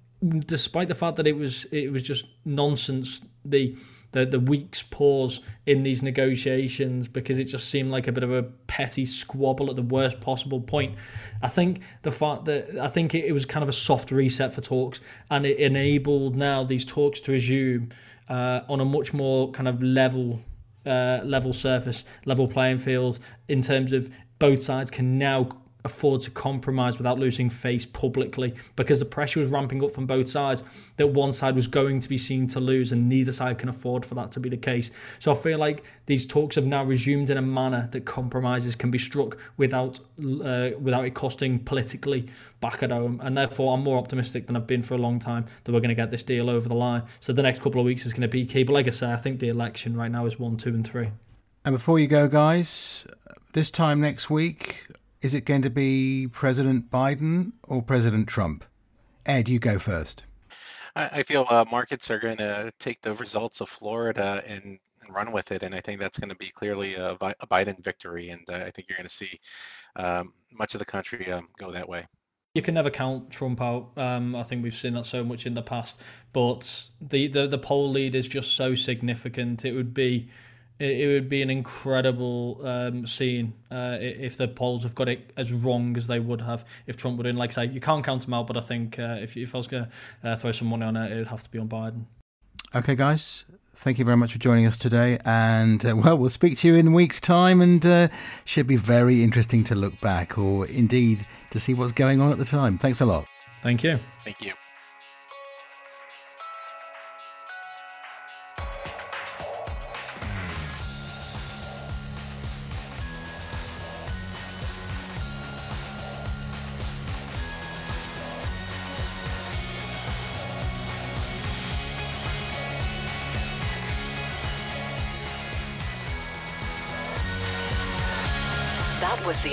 despite 0.47 0.89
the 0.89 0.95
fact 0.95 1.17
that 1.17 1.27
it 1.27 1.37
was 1.37 1.67
it 1.67 1.93
was 1.93 2.03
just 2.03 2.27
nonsense, 2.47 3.21
the 3.45 3.77
the 4.15 4.25
the 4.25 4.41
week's 4.41 4.83
pause 4.83 5.41
in 5.67 5.83
these 5.83 6.03
negotiations 6.03 7.09
because 7.09 7.39
it 7.39 7.45
just 7.45 7.69
seemed 7.69 7.91
like 7.91 8.07
a 8.07 8.13
bit 8.13 8.23
of 8.23 8.33
a 8.33 8.45
petty 8.45 9.05
squabble 9.05 9.69
at 9.69 9.77
the 9.77 9.83
worst 9.83 10.21
possible 10.21 10.61
point. 10.61 10.95
I 11.43 11.49
think 11.49 11.83
the 12.03 12.13
fact 12.13 12.47
that 12.47 12.79
I 12.79 12.89
think 12.89 13.15
it, 13.15 13.25
it 13.25 13.33
was 13.33 13.45
kind 13.45 13.63
of 13.63 13.69
a 13.69 13.73
soft 13.73 14.11
reset 14.11 14.53
for 14.53 14.61
talks 14.61 15.01
and 15.31 15.45
it 15.45 15.59
enabled 15.59 16.37
now 16.37 16.63
these 16.63 16.85
talks 16.85 17.21
to 17.21 17.33
resume 17.33 17.91
uh, 18.29 18.61
on 18.69 18.81
a 18.81 18.85
much 18.85 19.13
more 19.13 19.51
kind 19.51 19.69
of 19.69 19.83
level 19.83 20.41
uh, 20.87 21.21
level 21.25 21.53
surface, 21.53 22.05
level 22.25 22.47
playing 22.47 22.79
field 22.79 23.19
in 23.49 23.63
terms 23.63 23.93
of 23.93 24.15
both 24.39 24.63
sides 24.63 24.91
can 24.91 25.19
now 25.19 25.49
afford 25.85 26.21
to 26.23 26.31
compromise 26.31 26.97
without 26.97 27.19
losing 27.19 27.51
face 27.51 27.85
publicly 27.85 28.55
because 28.75 28.99
the 28.99 29.05
pressure 29.05 29.41
was 29.41 29.49
ramping 29.49 29.85
up 29.85 29.91
from 29.91 30.07
both 30.07 30.27
sides 30.27 30.65
that 30.97 31.07
one 31.07 31.33
side 31.33 31.55
was 31.55 31.67
going 31.67 32.01
to 32.01 32.09
be 32.09 32.17
seen 32.17 32.47
to 32.47 32.59
lose 32.59 32.93
and 32.93 33.09
neither 33.09 33.31
side 33.31 33.59
can 33.59 33.69
afford 33.69 34.05
for 34.05 34.15
that 34.15 34.31
to 34.31 34.41
be 34.41 34.49
the 34.49 34.57
case. 34.57 34.91
So 35.19 35.33
I 35.33 35.35
feel 35.35 35.59
like 35.59 35.85
these 36.07 36.25
talks 36.25 36.57
have 36.57 36.67
now 36.67 36.85
resumed 36.85 37.29
in 37.31 37.37
a 37.37 37.43
manner 37.43 37.89
that 37.93 38.07
compromises 38.07 38.75
can 38.75 38.91
be 38.91 38.99
struck 38.99 39.39
without 39.57 40.01
uh, 40.01 40.71
without 40.81 41.05
it 41.05 41.15
costing 41.15 41.59
politically 41.59 42.27
back 42.61 42.83
at 42.83 42.91
home 42.91 43.21
and 43.23 43.37
therefore 43.37 43.75
I'm 43.75 43.83
more 43.83 43.99
optimistic 43.99 44.47
than 44.47 44.57
I've 44.57 44.67
been 44.67 44.83
for 44.83 44.95
a 44.95 44.99
long 44.99 45.19
time 45.19 45.45
that 45.65 45.73
we're 45.73 45.81
going 45.81 45.91
to 45.91 45.95
get 45.95 46.11
this 46.11 46.23
deal 46.23 46.49
over 46.49 46.69
the 46.69 46.77
line. 46.77 47.03
So 47.21 47.33
the 47.33 47.43
next 47.43 47.61
couple 47.61 47.81
of 47.81 47.85
weeks 47.85 48.07
is 48.07 48.13
going 48.13 48.23
to 48.23 48.29
be 48.29 48.47
key. 48.47 48.65
But 48.65 48.73
like 48.73 48.87
I 48.87 48.91
say, 48.91 49.13
I 49.13 49.17
think 49.17 49.41
the 49.41 49.49
election 49.49 49.97
right 49.97 50.11
now 50.11 50.25
is 50.25 50.39
one, 50.39 50.57
two 50.57 50.71
and 50.71 50.87
three. 50.87 51.11
And 51.67 51.75
before 51.75 51.99
you 51.99 52.07
go 52.07 52.29
guys, 52.29 53.07
this 53.53 53.71
time 53.71 54.01
next 54.01 54.31
week 54.31 54.87
is 55.25 55.33
it 55.33 55.47
going 55.47 55.63
to 55.63 55.71
be 55.71 56.29
President 56.31 56.91
Biden 56.91 57.53
or 57.63 57.83
President 57.83 58.29
Trump? 58.29 58.63
Ed, 59.25 59.49
you 59.49 59.59
go 59.59 59.79
first. 59.79 60.25
I, 60.95 61.23
feel 61.23 61.47
uh, 61.49 61.65
markets 61.69 62.11
are 62.11 62.21
going 62.21 62.37
to 62.37 62.71
take 62.79 63.01
the 63.01 63.15
results 63.15 63.61
of 63.61 63.69
Florida 63.69 64.45
and, 64.47 64.79
and, 65.03 65.15
run 65.15 65.33
with 65.33 65.51
it, 65.51 65.65
and 65.65 65.75
I 65.75 65.81
think 65.81 65.99
that's 65.99 66.19
going 66.19 66.29
to 66.29 66.37
be 66.37 66.51
clearly 66.51 66.95
a, 66.95 67.15
a 67.15 67.47
Biden 67.47 67.83
victory, 67.83 68.31
and 68.31 68.49
uh, 68.49 68.65
I 68.67 68.71
think 68.71 68.89
you're 68.89 68.97
going 68.97 69.09
to 69.09 69.15
see 69.15 69.41
um, 69.97 70.35
much 70.53 70.75
of 70.75 70.79
the 70.79 70.85
country 70.85 71.33
um, 71.33 71.49
go 71.59 71.73
that 71.73 71.89
way. 71.89 72.05
You 72.55 72.63
can 72.63 72.75
never 72.75 72.91
count 72.91 73.31
Trump 73.31 73.61
out. 73.61 73.91
Um, 73.97 74.37
I 74.37 74.45
think 74.45 74.63
we've 74.63 74.75
seen 74.75 74.93
that 74.93 75.07
so 75.07 75.25
much 75.25 75.47
in 75.47 75.55
the 75.55 75.63
past, 75.63 76.01
but 76.33 76.91
the, 77.01 77.27
the 77.27 77.49
the 77.49 77.59
poll 77.59 77.91
lead 77.91 78.15
is 78.15 78.29
just 78.29 78.53
so 78.53 78.77
significant. 78.77 79.65
It 79.65 79.73
would 79.73 79.95
be 79.95 80.29
it, 80.79 81.01
it 81.01 81.07
would 81.09 81.29
be 81.29 81.43
an 81.43 81.51
incredible 81.51 82.61
um, 82.65 83.07
scene 83.07 83.55
uh, 83.71 83.99
if 84.01 84.37
the 84.37 84.49
polls 84.49 84.83
have 84.83 84.95
got 84.95 85.09
it 85.09 85.33
as 85.37 85.53
wrong 85.53 85.97
as 85.97 86.07
they 86.07 86.21
would 86.21 86.41
have 86.41 86.65
if 86.87 86.97
Trump 86.97 87.17
would 87.19 87.27
in. 87.27 87.37
Like 87.37 87.51
I 87.51 87.65
say, 87.65 87.67
you 87.67 87.81
can't 87.81 88.05
count 88.05 88.27
him 88.27 88.35
out, 88.35 88.47
but 88.47 88.57
I 88.57 88.61
think 88.61 88.99
uh, 88.99 89.19
if, 89.21 89.37
if 89.37 89.55
I 89.55 89.59
was 89.59 89.67
going 89.67 89.87
to 90.23 90.29
uh, 90.29 90.37
throw 90.37 90.53
some 90.53 90.69
money 90.69 90.85
on 90.85 90.97
it, 90.97 91.13
it 91.13 91.17
would 91.19 91.29
have 91.29 91.43
to 91.43 91.51
be 91.51 91.59
on 91.59 91.69
Biden. 91.69 92.05
Okay, 92.75 92.95
guys. 92.95 93.45
Thank 93.77 93.99
you 93.99 94.05
very 94.05 94.17
much 94.17 94.33
for 94.33 94.39
joining 94.39 94.67
us 94.67 94.79
today. 94.79 95.19
And 95.25 95.85
uh, 95.85 95.97
well, 95.97 96.17
we'll 96.17 96.29
speak 96.29 96.59
to 96.59 96.69
you 96.69 96.75
in 96.77 96.89
a 96.89 96.91
week's 96.91 97.21
time 97.21 97.61
and 97.61 97.85
uh, 97.85 98.09
should 98.45 98.67
be 98.67 98.77
very 98.77 99.23
interesting 99.23 99.65
to 99.65 99.75
look 99.75 100.01
back 100.01 100.39
or 100.39 100.67
indeed 100.67 101.27
to 101.51 101.61
see 101.61 101.75
what's 101.75 101.93
going 101.93 102.21
on 102.21 102.31
at 102.31 102.39
the 102.39 102.45
time. 102.45 102.79
Thanks 102.79 103.01
a 103.01 103.07
lot. 103.07 103.27
Thank 103.61 103.83
you. 103.83 103.99
Thank 104.25 104.43
you. 104.43 104.53